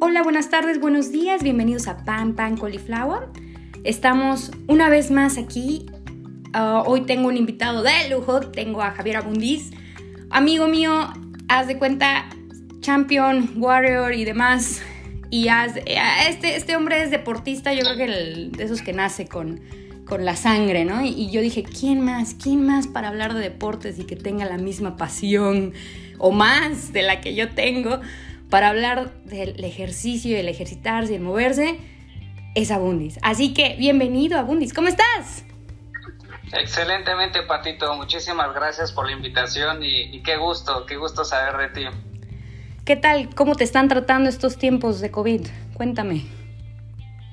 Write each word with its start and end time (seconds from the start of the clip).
Hola, 0.00 0.22
buenas 0.22 0.48
tardes, 0.48 0.78
buenos 0.78 1.10
días, 1.10 1.42
bienvenidos 1.42 1.88
a 1.88 2.04
Pan 2.04 2.36
Pan 2.36 2.56
Cauliflower. 2.56 3.30
Estamos 3.82 4.52
una 4.68 4.88
vez 4.88 5.10
más 5.10 5.38
aquí. 5.38 5.86
Ah, 6.52 6.84
hoy 6.86 7.00
tengo 7.00 7.26
un 7.26 7.36
invitado 7.36 7.82
de 7.82 8.08
lujo, 8.08 8.38
tengo 8.40 8.80
a 8.80 8.92
Javier 8.92 9.16
Abundis, 9.16 9.72
amigo 10.30 10.68
mío, 10.68 11.12
haz 11.48 11.66
de 11.66 11.78
cuenta, 11.78 12.28
champion, 12.78 13.54
warrior 13.56 14.14
y 14.14 14.24
demás. 14.24 14.82
Y 15.30 15.48
haz, 15.48 15.72
este, 16.28 16.54
este 16.54 16.76
hombre 16.76 17.02
es 17.02 17.10
deportista, 17.10 17.72
yo 17.72 17.80
creo 17.80 17.96
que 17.96 18.06
de 18.56 18.64
esos 18.64 18.82
que 18.82 18.92
nace 18.92 19.26
con, 19.26 19.60
con 20.04 20.24
la 20.24 20.36
sangre, 20.36 20.84
¿no? 20.84 21.04
Y, 21.04 21.08
y 21.08 21.32
yo 21.32 21.40
dije, 21.40 21.64
¿quién 21.64 22.02
más? 22.02 22.34
¿Quién 22.34 22.64
más 22.64 22.86
para 22.86 23.08
hablar 23.08 23.34
de 23.34 23.40
deportes 23.40 23.98
y 23.98 24.04
que 24.04 24.14
tenga 24.14 24.44
la 24.44 24.58
misma 24.58 24.96
pasión 24.96 25.72
o 26.18 26.30
más 26.30 26.92
de 26.92 27.02
la 27.02 27.20
que 27.20 27.34
yo 27.34 27.48
tengo? 27.48 27.98
Para 28.50 28.68
hablar 28.68 29.12
del 29.24 29.62
ejercicio, 29.64 30.36
el 30.36 30.48
ejercitarse, 30.48 31.16
el 31.16 31.22
moverse, 31.22 31.78
es 32.54 32.70
Abundis. 32.70 33.18
Así 33.22 33.52
que 33.52 33.76
bienvenido 33.76 34.38
Abundis, 34.38 34.72
¿cómo 34.72 34.88
estás? 34.88 35.44
Excelentemente, 36.52 37.42
Patito. 37.42 37.94
Muchísimas 37.96 38.54
gracias 38.54 38.92
por 38.92 39.06
la 39.06 39.12
invitación 39.12 39.82
y, 39.82 40.22
qué 40.22 40.36
gusto, 40.36 40.86
qué 40.86 40.96
gusto 40.96 41.24
saber 41.24 41.56
de 41.58 41.68
ti. 41.68 41.86
¿Qué 42.84 42.96
tal? 42.96 43.34
¿Cómo 43.34 43.54
te 43.54 43.64
están 43.64 43.88
tratando 43.88 44.30
estos 44.30 44.56
tiempos 44.56 45.00
de 45.00 45.10
COVID? 45.10 45.46
Cuéntame. 45.74 46.24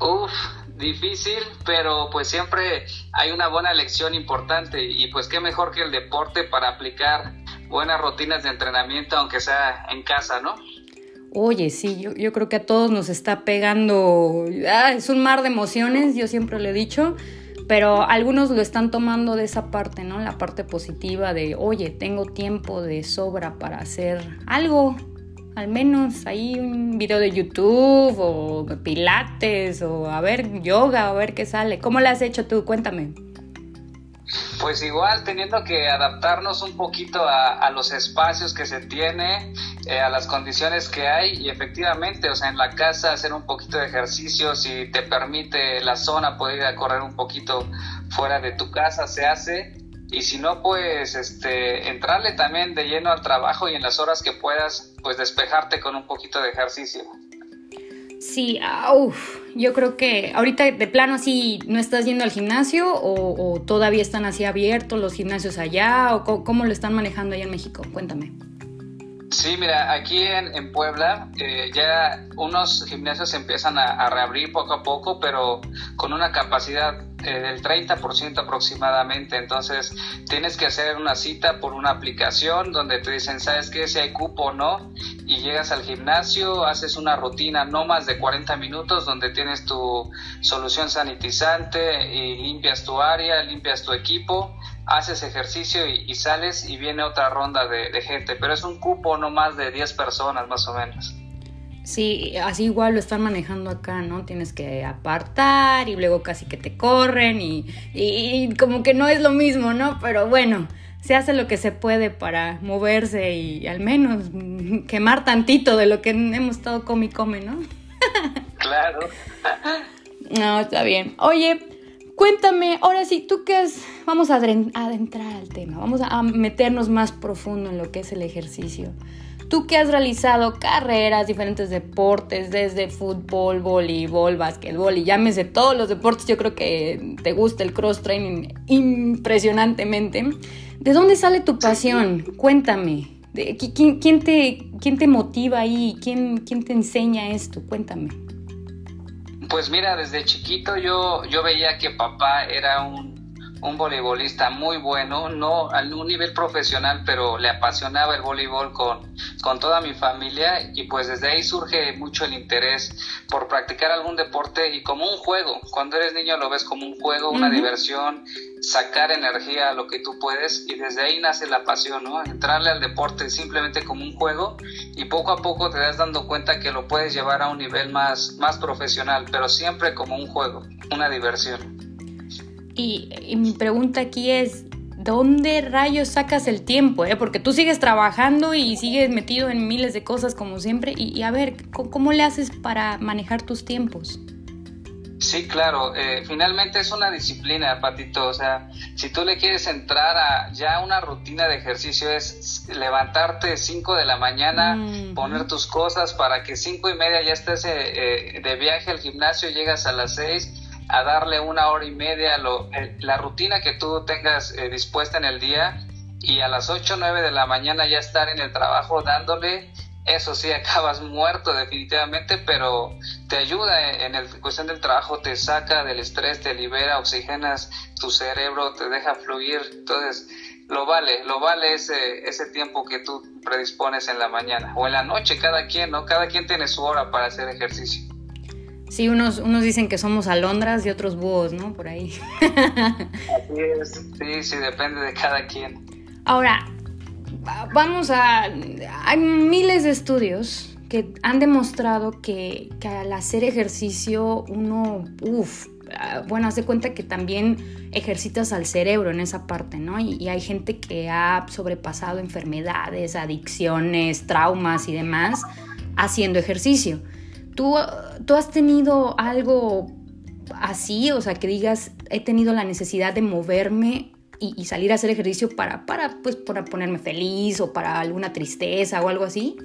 Uf, 0.01 0.31
difícil, 0.75 1.39
pero 1.65 2.09
pues 2.11 2.27
siempre 2.27 2.85
hay 3.13 3.31
una 3.31 3.47
buena 3.47 3.73
lección 3.73 4.13
importante 4.13 4.83
y 4.83 5.07
pues 5.07 5.29
qué 5.29 5.39
mejor 5.39 5.71
que 5.71 5.83
el 5.83 5.91
deporte 5.91 6.43
para 6.43 6.67
aplicar 6.67 7.31
buenas 7.69 8.01
rutinas 8.01 8.43
de 8.43 8.49
entrenamiento, 8.49 9.15
aunque 9.15 9.39
sea 9.39 9.85
en 9.89 10.03
casa, 10.03 10.41
¿no? 10.41 10.55
Oye, 11.37 11.69
sí, 11.69 11.97
yo, 11.99 12.31
creo 12.31 12.47
que 12.47 12.55
a 12.55 12.65
todos 12.65 12.91
nos 12.91 13.09
está 13.09 13.43
pegando, 13.43 14.45
ah, 14.71 14.93
es 14.93 15.09
un 15.09 15.21
mar 15.21 15.41
de 15.41 15.49
emociones, 15.49 16.15
yo 16.15 16.29
siempre 16.29 16.59
lo 16.59 16.69
he 16.69 16.71
dicho, 16.71 17.17
pero 17.67 18.03
algunos 18.03 18.51
lo 18.51 18.61
están 18.61 18.89
tomando 18.89 19.35
de 19.35 19.43
esa 19.43 19.69
parte, 19.69 20.05
¿no? 20.05 20.21
La 20.21 20.37
parte 20.37 20.63
positiva 20.63 21.33
de, 21.33 21.55
oye, 21.55 21.89
tengo 21.89 22.25
tiempo 22.25 22.81
de 22.81 23.03
sobra 23.03 23.59
para 23.59 23.79
hacer 23.79 24.21
algo, 24.47 24.95
al 25.55 25.67
menos 25.67 26.25
ahí 26.25 26.57
un 26.57 26.97
video 26.97 27.19
de 27.19 27.31
YouTube 27.31 28.15
o 28.17 28.65
pilates 28.81 29.81
o 29.81 30.09
a 30.09 30.21
ver 30.21 30.61
yoga, 30.61 31.09
a 31.09 31.13
ver 31.13 31.33
qué 31.33 31.45
sale. 31.45 31.79
¿Cómo 31.79 31.99
lo 31.99 32.07
has 32.07 32.21
hecho 32.21 32.45
tú? 32.45 32.63
Cuéntame. 32.63 33.13
Pues 34.59 34.81
igual 34.81 35.23
teniendo 35.23 35.63
que 35.63 35.87
adaptarnos 35.89 36.61
un 36.61 36.75
poquito 36.75 37.27
a, 37.27 37.69
los 37.71 37.91
espacios 37.91 38.53
que 38.53 38.65
se 38.65 38.81
tiene, 38.81 39.53
eh, 39.85 39.99
a 39.99 40.09
las 40.09 40.27
condiciones 40.27 40.89
que 40.89 41.07
hay 41.07 41.33
y 41.41 41.49
efectivamente, 41.49 42.29
o 42.29 42.35
sea, 42.35 42.49
en 42.49 42.57
la 42.57 42.71
casa 42.71 43.11
hacer 43.11 43.33
un 43.33 43.45
poquito 43.45 43.77
de 43.77 43.85
ejercicio, 43.85 44.55
si 44.55 44.89
te 44.91 45.03
permite 45.03 45.81
la 45.81 45.95
zona, 45.95 46.37
poder 46.37 46.57
ir 46.57 46.65
a 46.65 46.75
correr 46.75 47.01
un 47.01 47.15
poquito 47.15 47.67
fuera 48.09 48.39
de 48.39 48.53
tu 48.53 48.71
casa, 48.71 49.07
se 49.07 49.25
hace. 49.25 49.77
Y 50.11 50.21
si 50.21 50.37
no, 50.37 50.61
pues 50.61 51.15
este, 51.15 51.89
entrarle 51.89 52.33
también 52.33 52.73
de 52.75 52.87
lleno 52.87 53.11
al 53.11 53.21
trabajo 53.21 53.67
y 53.67 53.75
en 53.75 53.81
las 53.81 53.99
horas 53.99 54.23
que 54.23 54.31
puedas, 54.33 54.93
pues 55.03 55.17
despejarte 55.17 55.79
con 55.79 55.95
un 55.95 56.07
poquito 56.07 56.41
de 56.41 56.49
ejercicio. 56.49 57.03
Sí, 58.19 58.59
uff, 58.93 59.39
yo 59.55 59.73
creo 59.73 59.97
que 59.97 60.31
ahorita 60.33 60.71
de 60.71 60.87
plano 60.87 61.15
así 61.15 61.59
no 61.67 61.79
estás 61.79 62.05
yendo 62.05 62.23
al 62.23 62.31
gimnasio 62.31 62.91
o, 62.93 63.61
todavía 63.61 64.01
están 64.01 64.25
así 64.25 64.43
abiertos 64.45 64.99
los 64.99 65.13
gimnasios 65.13 65.57
allá 65.57 66.15
o 66.15 66.43
cómo, 66.43 66.65
lo 66.65 66.71
están 66.71 66.93
manejando 66.93 67.35
allá 67.35 67.45
en 67.45 67.51
México. 67.51 67.83
Cuéntame. 67.93 68.31
Sí, 69.31 69.57
mira, 69.57 69.91
aquí 69.91 70.21
en, 70.21 70.71
Puebla 70.71 71.29
eh, 71.37 71.71
ya 71.73 72.27
unos 72.37 72.85
gimnasios 72.85 73.33
empiezan 73.33 73.77
a, 73.77 74.09
reabrir 74.09 74.51
poco 74.51 74.73
a 74.73 74.83
poco, 74.83 75.19
pero 75.19 75.61
con 75.95 76.13
una 76.13 76.31
capacidad 76.31 77.01
eh, 77.23 77.39
del 77.39 77.61
30% 77.61 78.37
aproximadamente. 78.37 79.37
Entonces 79.37 79.95
tienes 80.29 80.57
que 80.57 80.67
hacer 80.67 80.97
una 80.97 81.15
cita 81.15 81.59
por 81.59 81.73
una 81.73 81.91
aplicación 81.91 82.71
donde 82.71 82.99
te 82.99 83.11
dicen, 83.11 83.39
¿sabes 83.39 83.69
qué? 83.69 83.87
Si 83.87 83.99
hay 83.99 84.13
cupo 84.13 84.43
o 84.43 84.53
no. 84.53 84.93
Y 85.25 85.37
llegas 85.37 85.71
al 85.71 85.81
gimnasio, 85.81 86.65
haces 86.65 86.95
una 86.95 87.15
rutina 87.15 87.65
no 87.65 87.85
más 87.85 88.05
de 88.05 88.19
40 88.19 88.55
minutos 88.57 89.05
donde 89.05 89.31
tienes 89.31 89.65
tu 89.65 90.09
solución 90.41 90.89
sanitizante 90.89 92.13
y 92.13 92.37
limpias 92.43 92.83
tu 92.83 93.01
área, 93.01 93.41
limpias 93.43 93.83
tu 93.83 93.91
equipo 93.91 94.55
haces 94.85 95.23
ejercicio 95.23 95.87
y, 95.87 96.13
sales 96.15 96.69
y 96.69 96.77
viene 96.77 97.03
otra 97.03 97.29
ronda 97.29 97.67
de, 97.67 97.89
de, 97.89 98.01
gente, 98.01 98.35
pero 98.35 98.53
es 98.53 98.63
un 98.63 98.79
cupo 98.79 99.17
no 99.17 99.29
más 99.31 99.57
de 99.57 99.71
10 99.71 99.93
personas 99.93 100.47
más 100.47 100.67
o 100.67 100.73
menos. 100.73 101.15
Sí, 101.83 102.35
así 102.37 102.65
igual 102.65 102.93
lo 102.93 102.99
están 102.99 103.21
manejando 103.21 103.69
acá, 103.69 104.01
¿no? 104.01 104.25
Tienes 104.25 104.53
que 104.53 104.83
apartar 104.83 105.87
y 105.87 105.95
luego 105.95 106.23
casi 106.23 106.45
que 106.45 106.57
te 106.57 106.75
corren 106.75 107.39
y, 107.39 107.67
y, 107.93 108.55
como 108.55 108.81
que 108.81 108.95
no 108.95 109.07
es 109.07 109.21
lo 109.21 109.29
mismo, 109.29 109.73
¿no? 109.73 109.99
Pero 110.01 110.27
bueno, 110.27 110.67
se 111.01 111.15
hace 111.15 111.33
lo 111.33 111.47
que 111.47 111.57
se 111.57 111.71
puede 111.71 112.09
para 112.09 112.57
moverse 112.63 113.33
y 113.33 113.67
al 113.67 113.79
menos 113.79 114.31
quemar 114.87 115.25
tantito 115.25 115.77
de 115.77 115.85
lo 115.85 116.01
que 116.01 116.09
hemos 116.09 116.57
estado 116.57 116.85
come 116.85 117.05
y 117.05 117.09
come, 117.09 117.41
¿no? 117.41 117.59
Claro. 118.57 118.99
no, 120.39 120.61
está 120.61 120.81
bien. 120.81 121.13
Oye, 121.19 121.59
cuéntame, 122.15 122.79
ahora 122.81 123.05
sí, 123.05 123.25
tú 123.27 123.43
qué 123.45 123.63
es, 123.63 123.85
vamos 124.05 124.29
a 124.29 124.35
adentrar 124.35 125.35
al 125.35 125.49
tema, 125.49 125.77
vamos 125.77 126.01
a 126.03 126.23
meternos 126.23 126.89
más 126.89 127.11
profundo 127.11 127.69
en 127.69 127.77
lo 127.77 127.91
que 127.91 127.99
es 128.01 128.11
el 128.11 128.21
ejercicio. 128.21 128.93
Tú 129.49 129.67
que 129.67 129.77
has 129.77 129.89
realizado 129.89 130.55
carreras, 130.59 131.27
diferentes 131.27 131.69
deportes, 131.69 132.49
desde 132.49 132.89
fútbol, 132.89 133.59
voleibol, 133.59 134.37
básquetbol 134.37 134.97
y 134.97 135.03
llámese 135.03 135.45
todos 135.45 135.77
los 135.77 135.87
deportes, 135.87 136.25
yo 136.25 136.35
creo 136.35 136.55
que 136.55 137.15
te 137.21 137.33
gusta 137.33 137.63
el 137.63 137.71
cross 137.71 138.01
training 138.01 138.47
impresionantemente. 138.65 140.27
¿De 140.79 140.93
dónde 140.93 141.15
sale 141.15 141.41
tu 141.41 141.59
pasión? 141.59 142.23
Cuéntame. 142.37 143.07
¿Quién, 143.75 144.19
te, 144.19 144.69
quién 144.79 144.97
te 144.97 145.07
motiva 145.07 145.59
ahí? 145.59 145.97
¿Quién, 146.01 146.37
¿Quién 146.37 146.63
te 146.63 146.73
enseña 146.73 147.29
esto? 147.29 147.61
Cuéntame. 147.67 148.24
Pues 149.49 149.69
mira, 149.69 149.95
desde 149.95 150.25
chiquito 150.25 150.77
yo, 150.77 151.23
yo 151.25 151.43
veía 151.43 151.77
que 151.77 151.91
papá 151.91 152.45
era 152.45 152.81
un 152.81 153.14
un 153.65 153.77
voleibolista 153.77 154.49
muy 154.49 154.77
bueno, 154.77 155.29
no 155.29 155.69
a 155.71 155.81
un 155.81 156.07
nivel 156.07 156.33
profesional, 156.33 157.03
pero 157.05 157.37
le 157.37 157.49
apasionaba 157.49 158.15
el 158.15 158.21
voleibol 158.21 158.73
con, 158.73 159.15
con 159.41 159.59
toda 159.59 159.81
mi 159.81 159.93
familia 159.93 160.71
y 160.73 160.83
pues 160.83 161.07
desde 161.07 161.29
ahí 161.29 161.43
surge 161.43 161.93
mucho 161.93 162.25
el 162.25 162.33
interés 162.33 162.95
por 163.29 163.47
practicar 163.47 163.91
algún 163.91 164.15
deporte 164.15 164.75
y 164.75 164.83
como 164.83 165.09
un 165.09 165.17
juego. 165.17 165.59
Cuando 165.71 165.97
eres 165.97 166.13
niño 166.13 166.37
lo 166.37 166.49
ves 166.49 166.63
como 166.63 166.85
un 166.85 166.99
juego, 166.99 167.31
una 167.31 167.49
diversión, 167.49 168.25
sacar 168.61 169.11
energía 169.11 169.69
a 169.69 169.73
lo 169.73 169.87
que 169.87 169.99
tú 169.99 170.17
puedes 170.19 170.65
y 170.67 170.75
desde 170.75 171.01
ahí 171.01 171.19
nace 171.19 171.47
la 171.47 171.63
pasión, 171.63 172.03
¿no? 172.03 172.23
Entrarle 172.23 172.69
al 172.69 172.79
deporte 172.79 173.29
simplemente 173.29 173.83
como 173.83 174.03
un 174.03 174.15
juego 174.15 174.57
y 174.95 175.05
poco 175.05 175.31
a 175.31 175.37
poco 175.37 175.69
te 175.69 175.79
das 175.79 175.97
dando 175.97 176.27
cuenta 176.27 176.59
que 176.59 176.71
lo 176.71 176.87
puedes 176.87 177.13
llevar 177.13 177.41
a 177.41 177.49
un 177.49 177.57
nivel 177.57 177.91
más, 177.91 178.35
más 178.39 178.57
profesional, 178.57 179.25
pero 179.31 179.49
siempre 179.49 179.93
como 179.93 180.15
un 180.15 180.27
juego, 180.27 180.63
una 180.91 181.09
diversión. 181.09 181.84
Y, 182.75 183.35
mi 183.37 183.53
pregunta 183.53 184.01
aquí 184.01 184.29
es, 184.31 184.65
¿dónde 184.97 185.61
rayos 185.61 186.09
sacas 186.09 186.47
el 186.47 186.63
tiempo? 186.63 187.05
Eh? 187.05 187.15
Porque 187.15 187.39
tú 187.39 187.53
sigues 187.53 187.79
trabajando 187.79 188.53
y 188.53 188.75
sigues 188.75 189.09
metido 189.09 189.49
en 189.49 189.67
miles 189.67 189.93
de 189.93 190.03
cosas 190.03 190.35
como 190.35 190.59
siempre. 190.59 190.93
Y, 190.95 191.21
a 191.23 191.31
ver, 191.31 191.55
¿cómo, 191.71 192.11
le 192.11 192.23
haces 192.23 192.51
para 192.51 192.97
manejar 192.97 193.41
tus 193.41 193.63
tiempos? 193.63 194.19
Sí, 195.17 195.47
claro. 195.47 195.95
Eh, 195.95 196.23
finalmente 196.27 196.79
es 196.81 196.91
una 196.91 197.09
disciplina, 197.09 197.79
Patito. 197.79 198.27
O 198.27 198.33
sea, 198.33 198.69
si 198.95 199.09
tú 199.09 199.23
le 199.23 199.37
quieres 199.37 199.65
entrar 199.67 200.17
a 200.17 200.51
ya 200.51 200.81
una 200.81 200.99
rutina 200.99 201.47
de 201.47 201.55
ejercicio 201.55 202.11
es 202.11 202.67
levantarte 202.67 203.55
5 203.55 203.95
de 203.95 204.05
la 204.05 204.17
mañana, 204.17 204.77
poner 205.15 205.47
tus 205.47 205.65
cosas 205.65 206.13
para 206.13 206.43
que 206.43 206.57
cinco 206.57 206.89
y 206.89 206.95
media 206.95 207.23
ya 207.23 207.31
estés 207.31 207.63
eh, 207.65 208.41
de 208.43 208.55
viaje 208.57 208.91
al 208.91 208.99
gimnasio, 208.99 209.49
llegas 209.49 209.87
a 209.87 209.93
las 209.93 210.15
6 210.15 210.64
a 210.89 211.03
darle 211.03 211.39
una 211.39 211.69
hora 211.69 211.85
y 211.85 211.91
media 211.91 212.37
lo, 212.37 212.69
la 212.99 213.17
rutina 213.17 213.61
que 213.61 213.73
tú 213.73 214.05
tengas 214.05 214.51
eh, 214.51 214.69
dispuesta 214.69 215.17
en 215.17 215.25
el 215.25 215.39
día 215.39 215.85
y 216.21 216.41
a 216.41 216.47
las 216.47 216.69
8 216.69 216.95
o 216.95 216.97
9 216.97 217.21
de 217.21 217.31
la 217.31 217.45
mañana 217.45 217.87
ya 217.87 217.99
estar 217.99 218.29
en 218.29 218.39
el 218.39 218.51
trabajo 218.51 219.01
dándole, 219.01 219.71
eso 220.05 220.35
sí, 220.35 220.51
acabas 220.53 221.01
muerto 221.01 221.53
definitivamente, 221.53 222.37
pero 222.37 222.97
te 223.29 223.37
ayuda 223.37 224.05
en, 224.05 224.15
el 224.15 224.41
cuestión 224.41 224.67
del 224.67 224.79
trabajo, 224.79 225.19
te 225.19 225.35
saca 225.35 225.83
del 225.83 225.99
estrés, 225.99 226.41
te 226.41 226.53
libera, 226.53 226.99
oxigenas 226.99 227.69
tu 227.99 228.09
cerebro, 228.09 228.73
te 228.73 228.89
deja 228.89 229.15
fluir, 229.15 229.61
entonces 229.71 230.27
lo 230.67 230.85
vale, 230.85 231.23
lo 231.25 231.39
vale 231.39 231.73
ese, 231.73 232.27
ese 232.27 232.47
tiempo 232.47 232.85
que 232.85 232.99
tú 232.99 233.21
predispones 233.43 234.07
en 234.07 234.17
la 234.17 234.27
mañana 234.27 234.73
o 234.75 234.87
en 234.87 234.93
la 234.93 235.03
noche, 235.03 235.37
cada 235.39 235.67
quien, 235.67 235.91
¿no? 235.91 236.05
Cada 236.05 236.27
quien 236.27 236.47
tiene 236.47 236.67
su 236.67 236.83
hora 236.83 237.11
para 237.11 237.27
hacer 237.27 237.47
ejercicio. 237.49 238.14
Sí, 238.89 239.09
unos, 239.09 239.39
unos 239.39 239.63
dicen 239.63 239.87
que 239.87 239.97
somos 239.97 240.27
alondras 240.27 240.85
y 240.85 240.89
otros 240.89 241.15
búhos, 241.15 241.53
¿no? 241.53 241.73
Por 241.73 241.87
ahí. 241.87 242.13
Así 242.41 243.59
es, 243.81 244.05
sí, 244.17 244.43
sí, 244.43 244.57
depende 244.57 245.01
de 245.01 245.13
cada 245.13 245.47
quien. 245.47 245.85
Ahora, 246.25 246.65
vamos 247.73 248.09
a... 248.09 248.43
Hay 249.05 249.17
miles 249.17 249.83
de 249.83 249.89
estudios 249.89 250.77
que 250.89 251.13
han 251.23 251.39
demostrado 251.39 252.21
que, 252.21 252.69
que 252.79 252.87
al 252.87 253.11
hacer 253.11 253.43
ejercicio 253.43 254.45
uno, 254.47 255.03
uff, 255.21 255.67
bueno, 256.27 256.47
haz 256.47 256.55
de 256.55 256.63
cuenta 256.63 256.93
que 256.93 257.03
también 257.03 257.89
ejercitas 257.91 258.53
al 258.53 258.65
cerebro 258.65 259.11
en 259.11 259.19
esa 259.19 259.47
parte, 259.47 259.77
¿no? 259.77 259.99
Y, 259.99 260.27
hay 260.27 260.41
gente 260.41 260.79
que 260.79 261.09
ha 261.09 261.45
sobrepasado 261.49 262.19
enfermedades, 262.19 263.15
adicciones, 263.15 264.27
traumas 264.27 264.87
y 264.87 264.93
demás 264.93 265.43
haciendo 265.95 266.39
ejercicio. 266.39 267.01
¿Tú, 267.55 267.75
tú 268.25 268.35
has 268.35 268.51
tenido 268.51 269.19
algo 269.19 269.87
así? 270.53 271.11
O 271.11 271.21
sea, 271.21 271.33
que 271.33 271.47
digas, 271.47 271.91
he 272.09 272.19
tenido 272.19 272.53
la 272.53 272.63
necesidad 272.63 273.13
de 273.13 273.21
moverme 273.21 274.11
y, 274.39 274.65
salir 274.65 274.91
a 274.91 274.95
hacer 274.95 275.09
ejercicio 275.09 275.49
para, 275.55 275.85
para, 275.85 276.17
pues, 276.21 276.35
para 276.35 276.65
ponerme 276.65 276.99
feliz 276.99 277.59
o 277.61 277.73
para 277.73 277.99
alguna 277.99 278.33
tristeza 278.33 279.01
o 279.01 279.07
algo 279.07 279.23
así? 279.23 279.55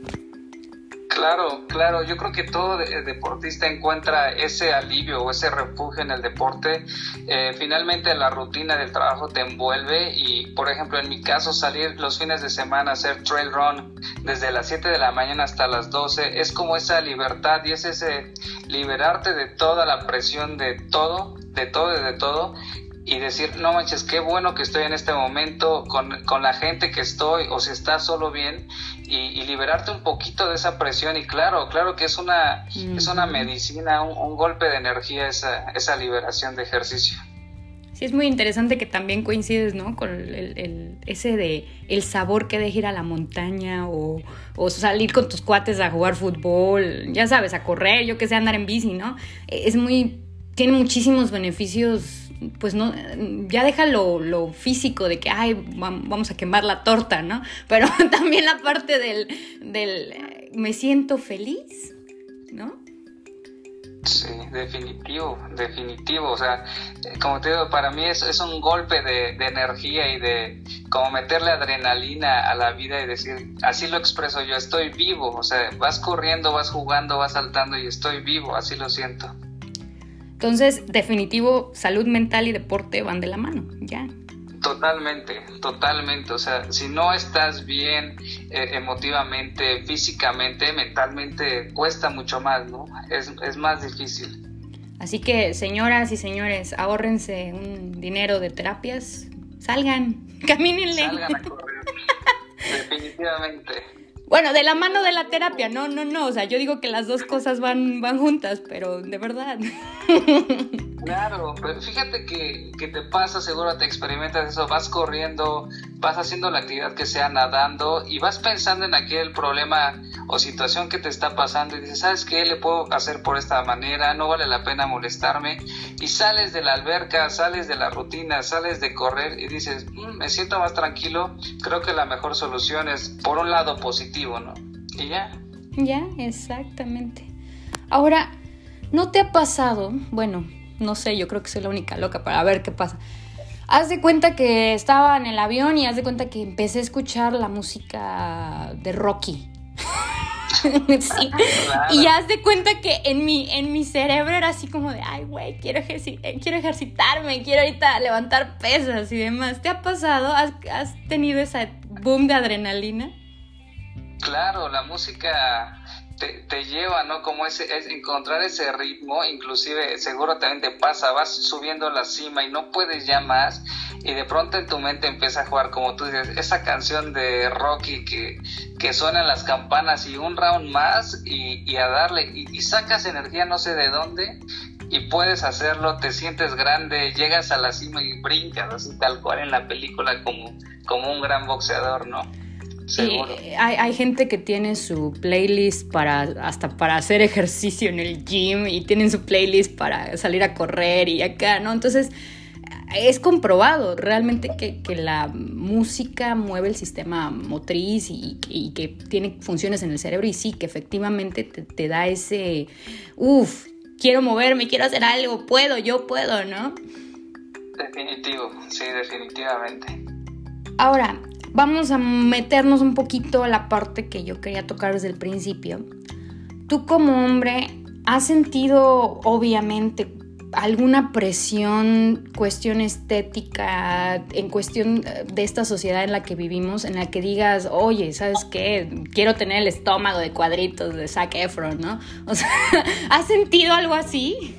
Claro, 1.20 1.67
claro, 1.69 2.02
yo 2.02 2.17
creo 2.17 2.32
que 2.32 2.44
todo 2.44 2.78
deportista 2.78 3.67
encuentra 3.67 4.31
ese 4.31 4.72
alivio 4.72 5.22
o 5.22 5.31
ese 5.31 5.50
refugio 5.50 6.02
en 6.02 6.11
el 6.12 6.22
deporte. 6.22 6.87
Eh, 7.26 7.55
finalmente 7.58 8.14
la 8.14 8.31
rutina 8.31 8.78
del 8.78 8.90
trabajo 8.90 9.28
te 9.28 9.43
envuelve 9.43 10.14
y, 10.17 10.46
por 10.55 10.70
ejemplo, 10.70 10.99
en 10.99 11.11
mi 11.11 11.20
caso, 11.20 11.52
salir 11.52 12.00
los 12.00 12.19
fines 12.19 12.40
de 12.40 12.49
semana 12.49 12.93
a 12.93 12.94
hacer 12.94 13.22
trail 13.22 13.52
run 13.52 13.94
desde 14.22 14.50
las 14.50 14.69
7 14.69 14.88
de 14.88 14.96
la 14.96 15.12
mañana 15.12 15.44
hasta 15.44 15.67
las 15.67 15.90
12 15.90 16.40
es 16.40 16.52
como 16.52 16.75
esa 16.75 17.02
libertad 17.02 17.61
y 17.67 17.72
es 17.72 17.84
ese 17.84 18.32
liberarte 18.67 19.34
de 19.34 19.49
toda 19.49 19.84
la 19.84 20.06
presión 20.06 20.56
de 20.56 20.81
todo, 20.90 21.34
de 21.49 21.67
todo 21.67 22.00
y 22.00 22.02
de 22.02 22.14
todo 22.14 22.55
y 23.10 23.18
decir, 23.18 23.56
no 23.56 23.72
manches, 23.72 24.04
qué 24.04 24.20
bueno 24.20 24.54
que 24.54 24.62
estoy 24.62 24.84
en 24.84 24.92
este 24.92 25.12
momento 25.12 25.84
con, 25.88 26.24
con 26.26 26.42
la 26.42 26.52
gente 26.52 26.92
que 26.92 27.00
estoy 27.00 27.46
o 27.50 27.58
si 27.58 27.72
está 27.72 27.98
solo 27.98 28.30
bien 28.30 28.68
y, 29.02 29.42
liberarte 29.50 29.90
un 29.90 30.04
poquito 30.04 30.48
de 30.48 30.54
esa 30.54 30.78
presión 30.78 31.16
y 31.16 31.26
claro, 31.26 31.68
claro 31.70 31.96
que 31.96 32.04
es 32.04 32.18
una, 32.18 32.68
es 32.68 33.08
una 33.08 33.26
medicina, 33.26 34.02
un, 34.02 34.36
golpe 34.36 34.66
de 34.66 34.76
energía 34.76 35.26
esa, 35.26 35.70
esa 35.70 35.96
liberación 35.96 36.54
de 36.54 36.62
ejercicio. 36.62 37.18
Sí, 37.94 38.04
es 38.04 38.12
muy 38.12 38.26
interesante 38.26 38.78
que 38.78 38.86
también 38.86 39.24
coincides, 39.24 39.74
¿no? 39.74 39.96
Con 39.96 40.10
el, 40.10 40.98
ese 41.04 41.36
de 41.36 41.66
el 41.88 42.04
sabor 42.04 42.46
que 42.46 42.60
deja 42.60 42.78
ir 42.78 42.86
a 42.86 42.92
la 42.92 43.02
montaña 43.02 43.88
o, 43.88 44.22
o, 44.54 44.70
salir 44.70 45.12
con 45.12 45.28
tus 45.28 45.42
cuates 45.42 45.80
a 45.80 45.90
jugar 45.90 46.14
fútbol, 46.14 47.12
ya 47.12 47.26
sabes, 47.26 47.54
a 47.54 47.64
correr, 47.64 48.06
yo 48.06 48.16
que 48.18 48.28
sé, 48.28 48.36
andar 48.36 48.54
en 48.54 48.66
bici, 48.66 48.92
¿no? 48.92 49.16
Es 49.48 49.74
muy, 49.74 50.22
tiene 50.54 50.74
muchísimos 50.74 51.32
beneficios 51.32 52.30
pues 52.58 52.75
no, 52.75 52.94
ya 53.48 53.64
deja 53.64 53.87
lo, 53.87 54.52
físico 54.52 55.08
de 55.08 55.20
que, 55.20 55.31
ay, 55.31 55.54
vamos 55.76 56.31
a 56.31 56.37
quemar 56.37 56.64
la 56.64 56.82
torta, 56.84 57.22
¿no? 57.22 57.42
Pero 57.69 57.87
también 58.10 58.44
la 58.44 58.58
parte 58.58 58.98
del, 58.98 59.28
del 59.60 60.50
me 60.54 60.72
siento 60.72 61.19
feliz, 61.19 61.94
¿no? 62.52 62.81
Sí, 64.04 64.28
definitivo, 64.50 65.38
definitivo. 65.54 66.31
O 66.31 66.37
sea, 66.37 66.64
como 67.20 67.40
te 67.40 67.50
digo, 67.50 67.69
para 67.69 67.90
mí 67.90 68.04
es, 68.06 68.22
es 68.22 68.40
un 68.40 68.60
golpe 68.60 69.02
de, 69.02 69.36
de, 69.36 69.46
energía 69.46 70.14
y 70.14 70.19
de 70.19 70.64
como 70.88 71.10
meterle 71.10 71.50
adrenalina 71.50 72.50
a 72.50 72.54
la 72.54 72.72
vida 72.72 73.02
y 73.02 73.06
decir, 73.06 73.54
así 73.62 73.88
lo 73.88 73.98
expreso 73.98 74.43
yo, 74.43 74.56
estoy 74.56 74.88
vivo. 74.88 75.31
O 75.32 75.43
sea, 75.43 75.70
vas 75.76 75.98
corriendo, 75.98 76.52
vas 76.52 76.70
jugando, 76.70 77.19
vas 77.19 77.34
saltando 77.34 77.76
y 77.76 77.86
estoy 77.86 78.22
vivo, 78.22 78.56
así 78.56 78.75
lo 78.76 78.88
siento. 78.88 79.34
Entonces, 80.40 80.87
definitivo, 80.87 81.70
salud 81.75 82.06
mental 82.06 82.48
y 82.48 82.52
deporte 82.52 83.02
van 83.02 83.20
de 83.20 83.26
la 83.26 83.37
mano, 83.37 83.62
ya. 83.78 84.08
Totalmente, 84.62 85.38
totalmente. 85.60 86.32
O 86.32 86.38
sea, 86.38 86.72
si 86.72 86.88
no 86.88 87.12
estás 87.12 87.66
bien 87.66 88.16
eh, 88.48 88.70
emotivamente, 88.72 89.84
físicamente, 89.84 90.72
mentalmente, 90.72 91.70
cuesta 91.75 92.08
mucho 92.08 92.40
más, 92.40 92.70
¿no? 92.70 92.87
Es, 93.10 93.31
es 93.42 93.58
más 93.58 93.82
difícil. 93.82 94.46
Así 94.98 95.19
que, 95.19 95.52
señoras 95.52 96.10
y 96.10 96.16
señores, 96.16 96.72
ahórrense 96.72 97.52
un 97.52 98.00
dinero 98.00 98.40
de 98.40 98.48
terapias, 98.48 99.26
salgan, 99.58 100.26
camínenle. 100.46 101.02
Salgan 101.02 101.36
a 101.36 101.43
correr. 101.43 101.84
Definitivamente. 102.88 104.00
Bueno, 104.31 104.53
de 104.53 104.62
la 104.62 104.77
mano 104.77 105.03
de 105.03 105.11
la 105.11 105.25
terapia, 105.25 105.69
no, 105.69 105.88
no, 105.88 106.05
no. 106.05 106.27
O 106.27 106.32
sea, 106.32 106.44
yo 106.44 106.56
digo 106.56 106.81
que 106.81 106.88
las 106.88 107.09
dos 107.09 107.25
cosas 107.25 107.59
van, 107.59 108.00
van 108.00 108.17
juntas, 108.17 108.62
pero 108.67 109.03
de 109.03 109.19
verdad. 109.19 109.59
Claro, 111.05 111.55
pero 111.61 111.81
fíjate 111.81 112.27
que, 112.27 112.73
que, 112.79 112.88
te 112.88 113.03
pasa, 113.03 113.41
seguro 113.41 113.77
te 113.79 113.87
experimentas 113.87 114.50
eso, 114.50 114.69
vas 114.69 114.91
corriendo, 114.91 115.69
vas 115.94 116.19
haciendo 116.19 116.50
la 116.50 116.59
actividad 116.59 116.94
que 116.94 117.06
sea 117.06 117.31
nadando 117.31 118.05
y 118.06 118.19
vas 118.19 118.38
pensando 118.38 118.85
en 118.85 118.94
aquel 118.94 119.32
problema 119.32 120.03
o 120.29 120.38
situación 120.38 120.88
que 120.88 120.99
te 120.99 121.09
está 121.09 121.35
pasando 121.35 121.77
y 121.77 121.81
dices, 121.81 122.00
¿sabes 122.00 122.25
qué? 122.25 122.44
Le 122.44 122.56
puedo 122.56 122.93
hacer 122.93 123.23
por 123.23 123.38
esta 123.38 123.62
manera, 123.65 124.12
no 124.12 124.29
vale 124.29 124.47
la 124.47 124.62
pena 124.62 124.87
molestarme 124.87 125.59
y 125.99 126.06
sales 126.06 126.53
de 126.53 126.62
la 126.62 126.75
alberca, 126.75 127.31
sales 127.31 127.67
de 127.67 127.77
la 127.77 127.88
rutina, 127.88 128.43
sales 128.43 128.81
de 128.81 128.94
correr 128.94 129.38
y 129.38 129.49
dices, 129.49 129.87
mm, 129.91 130.19
me 130.19 130.29
siento 130.29 130.59
más 130.59 130.75
tranquilo, 130.75 131.35
creo 131.62 131.81
que 131.81 131.94
la 131.94 132.05
mejor 132.05 132.35
solución 132.37 132.88
es 132.88 133.09
por 133.23 133.38
un 133.38 133.50
lado 133.50 133.77
positivo, 133.79 134.19
¿no? 134.26 134.55
Y 134.99 135.08
ya. 135.08 135.31
Ya, 135.76 136.06
exactamente. 136.19 137.26
Ahora, 137.88 138.31
¿no 138.93 139.11
te 139.11 139.20
ha 139.20 139.32
pasado? 139.32 139.93
Bueno, 140.11 140.46
no 140.78 140.94
sé, 140.94 141.17
yo 141.17 141.28
creo 141.28 141.43
que 141.43 141.49
soy 141.49 141.62
la 141.62 141.69
única 141.69 141.96
loca 141.96 142.25
para 142.25 142.43
ver 142.44 142.62
qué 142.62 142.70
pasa. 142.70 142.99
Haz 143.69 143.88
de 143.88 144.00
cuenta 144.00 144.34
que 144.34 144.75
estaba 144.75 145.17
en 145.17 145.26
el 145.26 145.38
avión 145.38 145.78
y 145.78 145.87
haz 145.87 145.96
de 145.96 146.02
cuenta 146.02 146.28
que 146.28 146.43
empecé 146.43 146.81
a 146.81 146.82
escuchar 146.82 147.32
la 147.32 147.49
música 147.49 148.72
de 148.75 148.93
Rocky. 148.93 149.49
sí. 151.00 151.31
Y 151.93 152.06
haz 152.06 152.26
de 152.26 152.43
cuenta 152.43 152.81
que 152.81 153.00
en 153.05 153.25
mi, 153.25 153.49
en 153.50 153.72
mi 153.72 153.84
cerebro 153.84 154.34
era 154.34 154.49
así 154.49 154.67
como 154.67 154.93
de, 154.93 155.00
ay, 155.00 155.25
güey, 155.25 155.58
quiero, 155.61 155.81
eh, 155.88 156.38
quiero 156.43 156.58
ejercitarme, 156.58 157.43
quiero 157.43 157.62
ahorita 157.62 158.00
levantar 158.00 158.58
pesas 158.58 159.11
y 159.12 159.17
demás. 159.17 159.62
¿Te 159.62 159.69
ha 159.69 159.82
pasado? 159.82 160.34
¿Has, 160.34 160.52
has 160.72 160.94
tenido 161.08 161.40
ese 161.40 161.70
boom 162.02 162.26
de 162.26 162.34
adrenalina? 162.34 163.12
Claro, 164.20 164.69
la 164.69 164.82
música 164.82 165.81
te, 166.49 166.64
lleva, 166.64 167.05
¿no? 167.05 167.22
Como 167.22 167.46
ese, 167.46 167.76
es 167.76 167.87
encontrar 167.87 168.43
ese 168.43 168.70
ritmo, 168.72 169.25
inclusive 169.25 169.96
seguro 169.99 170.38
también 170.38 170.61
te 170.61 170.78
pasa, 170.78 171.12
vas 171.12 171.34
subiendo 171.34 171.88
la 171.90 172.05
cima 172.05 172.44
y 172.44 172.50
no 172.50 172.70
puedes 172.70 173.06
ya 173.06 173.20
más 173.20 173.62
y 174.02 174.12
de 174.12 174.25
pronto 174.25 174.58
en 174.58 174.67
tu 174.67 174.78
mente 174.78 175.06
empieza 175.06 175.43
a 175.43 175.46
jugar, 175.46 175.70
como 175.70 175.96
tú 175.96 176.05
dices, 176.05 176.28
esa 176.37 176.62
canción 176.62 177.12
de 177.12 177.49
Rocky 177.49 178.05
que, 178.05 178.38
que 178.78 178.93
las 178.93 179.44
campanas 179.44 180.06
y 180.06 180.17
un 180.17 180.36
round 180.36 180.69
más 180.70 181.22
y, 181.24 181.77
a 181.77 181.89
darle 181.89 182.31
y, 182.34 182.60
sacas 182.60 183.06
energía 183.06 183.46
no 183.46 183.58
sé 183.58 183.74
de 183.74 183.89
dónde 183.89 184.39
y 184.91 185.08
puedes 185.08 185.43
hacerlo, 185.43 185.96
te 185.96 186.12
sientes 186.12 186.55
grande, 186.55 187.12
llegas 187.15 187.50
a 187.50 187.56
la 187.56 187.72
cima 187.72 188.03
y 188.03 188.20
brincas 188.20 188.74
así 188.74 188.98
tal 188.98 189.22
cual 189.22 189.39
en 189.39 189.50
la 189.50 189.67
película 189.67 190.22
como, 190.22 190.58
como 190.86 191.12
un 191.12 191.22
gran 191.22 191.46
boxeador, 191.46 192.06
¿no? 192.06 192.22
Hay, 192.99 193.77
hay, 193.77 193.93
gente 193.94 194.29
que 194.29 194.39
tiene 194.39 194.77
su 194.77 195.13
playlist 195.20 195.91
para 195.91 196.23
hasta 196.23 196.77
para 196.77 196.97
hacer 196.97 197.20
ejercicio 197.20 197.89
en 197.89 198.01
el 198.01 198.25
gym 198.25 198.67
y 198.67 198.82
tienen 198.82 199.11
su 199.11 199.23
playlist 199.23 199.77
para 199.77 200.17
salir 200.17 200.43
a 200.43 200.55
correr 200.55 201.09
y 201.09 201.23
acá, 201.23 201.61
¿no? 201.61 201.73
Entonces 201.73 202.11
es 202.94 203.20
comprobado 203.20 203.97
realmente 203.97 204.51
que, 204.56 204.81
la 204.97 205.29
música 205.29 206.35
mueve 206.35 206.69
el 206.69 206.77
sistema 206.77 207.31
motriz 207.31 208.09
y, 208.11 208.73
que 208.75 208.89
tiene 208.89 209.37
funciones 209.41 209.82
en 209.82 209.93
el 209.93 209.99
cerebro 209.99 210.27
y 210.27 210.32
sí, 210.32 210.53
que 210.53 210.67
efectivamente 210.67 211.44
te, 211.44 211.63
te 211.63 211.89
da 211.89 212.09
ese, 212.09 212.67
uff, 213.17 213.67
quiero 213.99 214.23
moverme, 214.23 214.69
quiero 214.69 214.85
hacer 214.85 215.05
algo, 215.05 215.47
puedo, 215.47 215.79
yo 215.79 216.06
puedo, 216.06 216.44
¿no? 216.44 216.75
Definitivo, 217.79 218.51
sí, 218.69 218.85
definitivamente. 218.85 220.05
Ahora, 220.77 221.20
vamos 221.52 221.90
a 221.90 221.98
meternos 221.98 222.80
un 222.80 222.94
poquito 222.94 223.44
a 223.44 223.48
la 223.48 223.69
parte 223.69 224.08
que 224.08 224.24
yo 224.24 224.40
quería 224.40 224.66
tocar 224.66 224.94
desde 224.94 225.08
el 225.08 225.16
principio. 225.16 225.84
Tú 226.69 226.86
como 226.86 227.24
hombre, 227.24 227.69
¿has 228.06 228.26
sentido 228.26 229.20
obviamente 229.24 230.12
alguna 230.52 231.12
presión, 231.12 232.28
cuestión 232.36 232.80
estética, 232.80 234.16
en 234.32 234.48
cuestión 234.48 235.02
de 235.02 235.42
esta 235.42 235.64
sociedad 235.64 236.04
en 236.04 236.12
la 236.12 236.22
que 236.22 236.34
vivimos, 236.34 236.84
en 236.84 236.96
la 236.96 237.06
que 237.06 237.20
digas, 237.20 237.69
oye, 237.70 238.12
¿sabes 238.12 238.44
qué? 238.44 239.04
Quiero 239.12 239.34
tener 239.34 239.62
el 239.62 239.69
estómago 239.69 240.19
de 240.19 240.32
cuadritos 240.32 240.94
de 240.94 241.06
Zac 241.08 241.34
Efron, 241.34 241.80
¿no? 241.80 242.00
O 242.26 242.34
sea, 242.34 242.50
¿has 243.10 243.26
sentido 243.26 243.74
algo 243.74 243.94
así? 243.94 244.56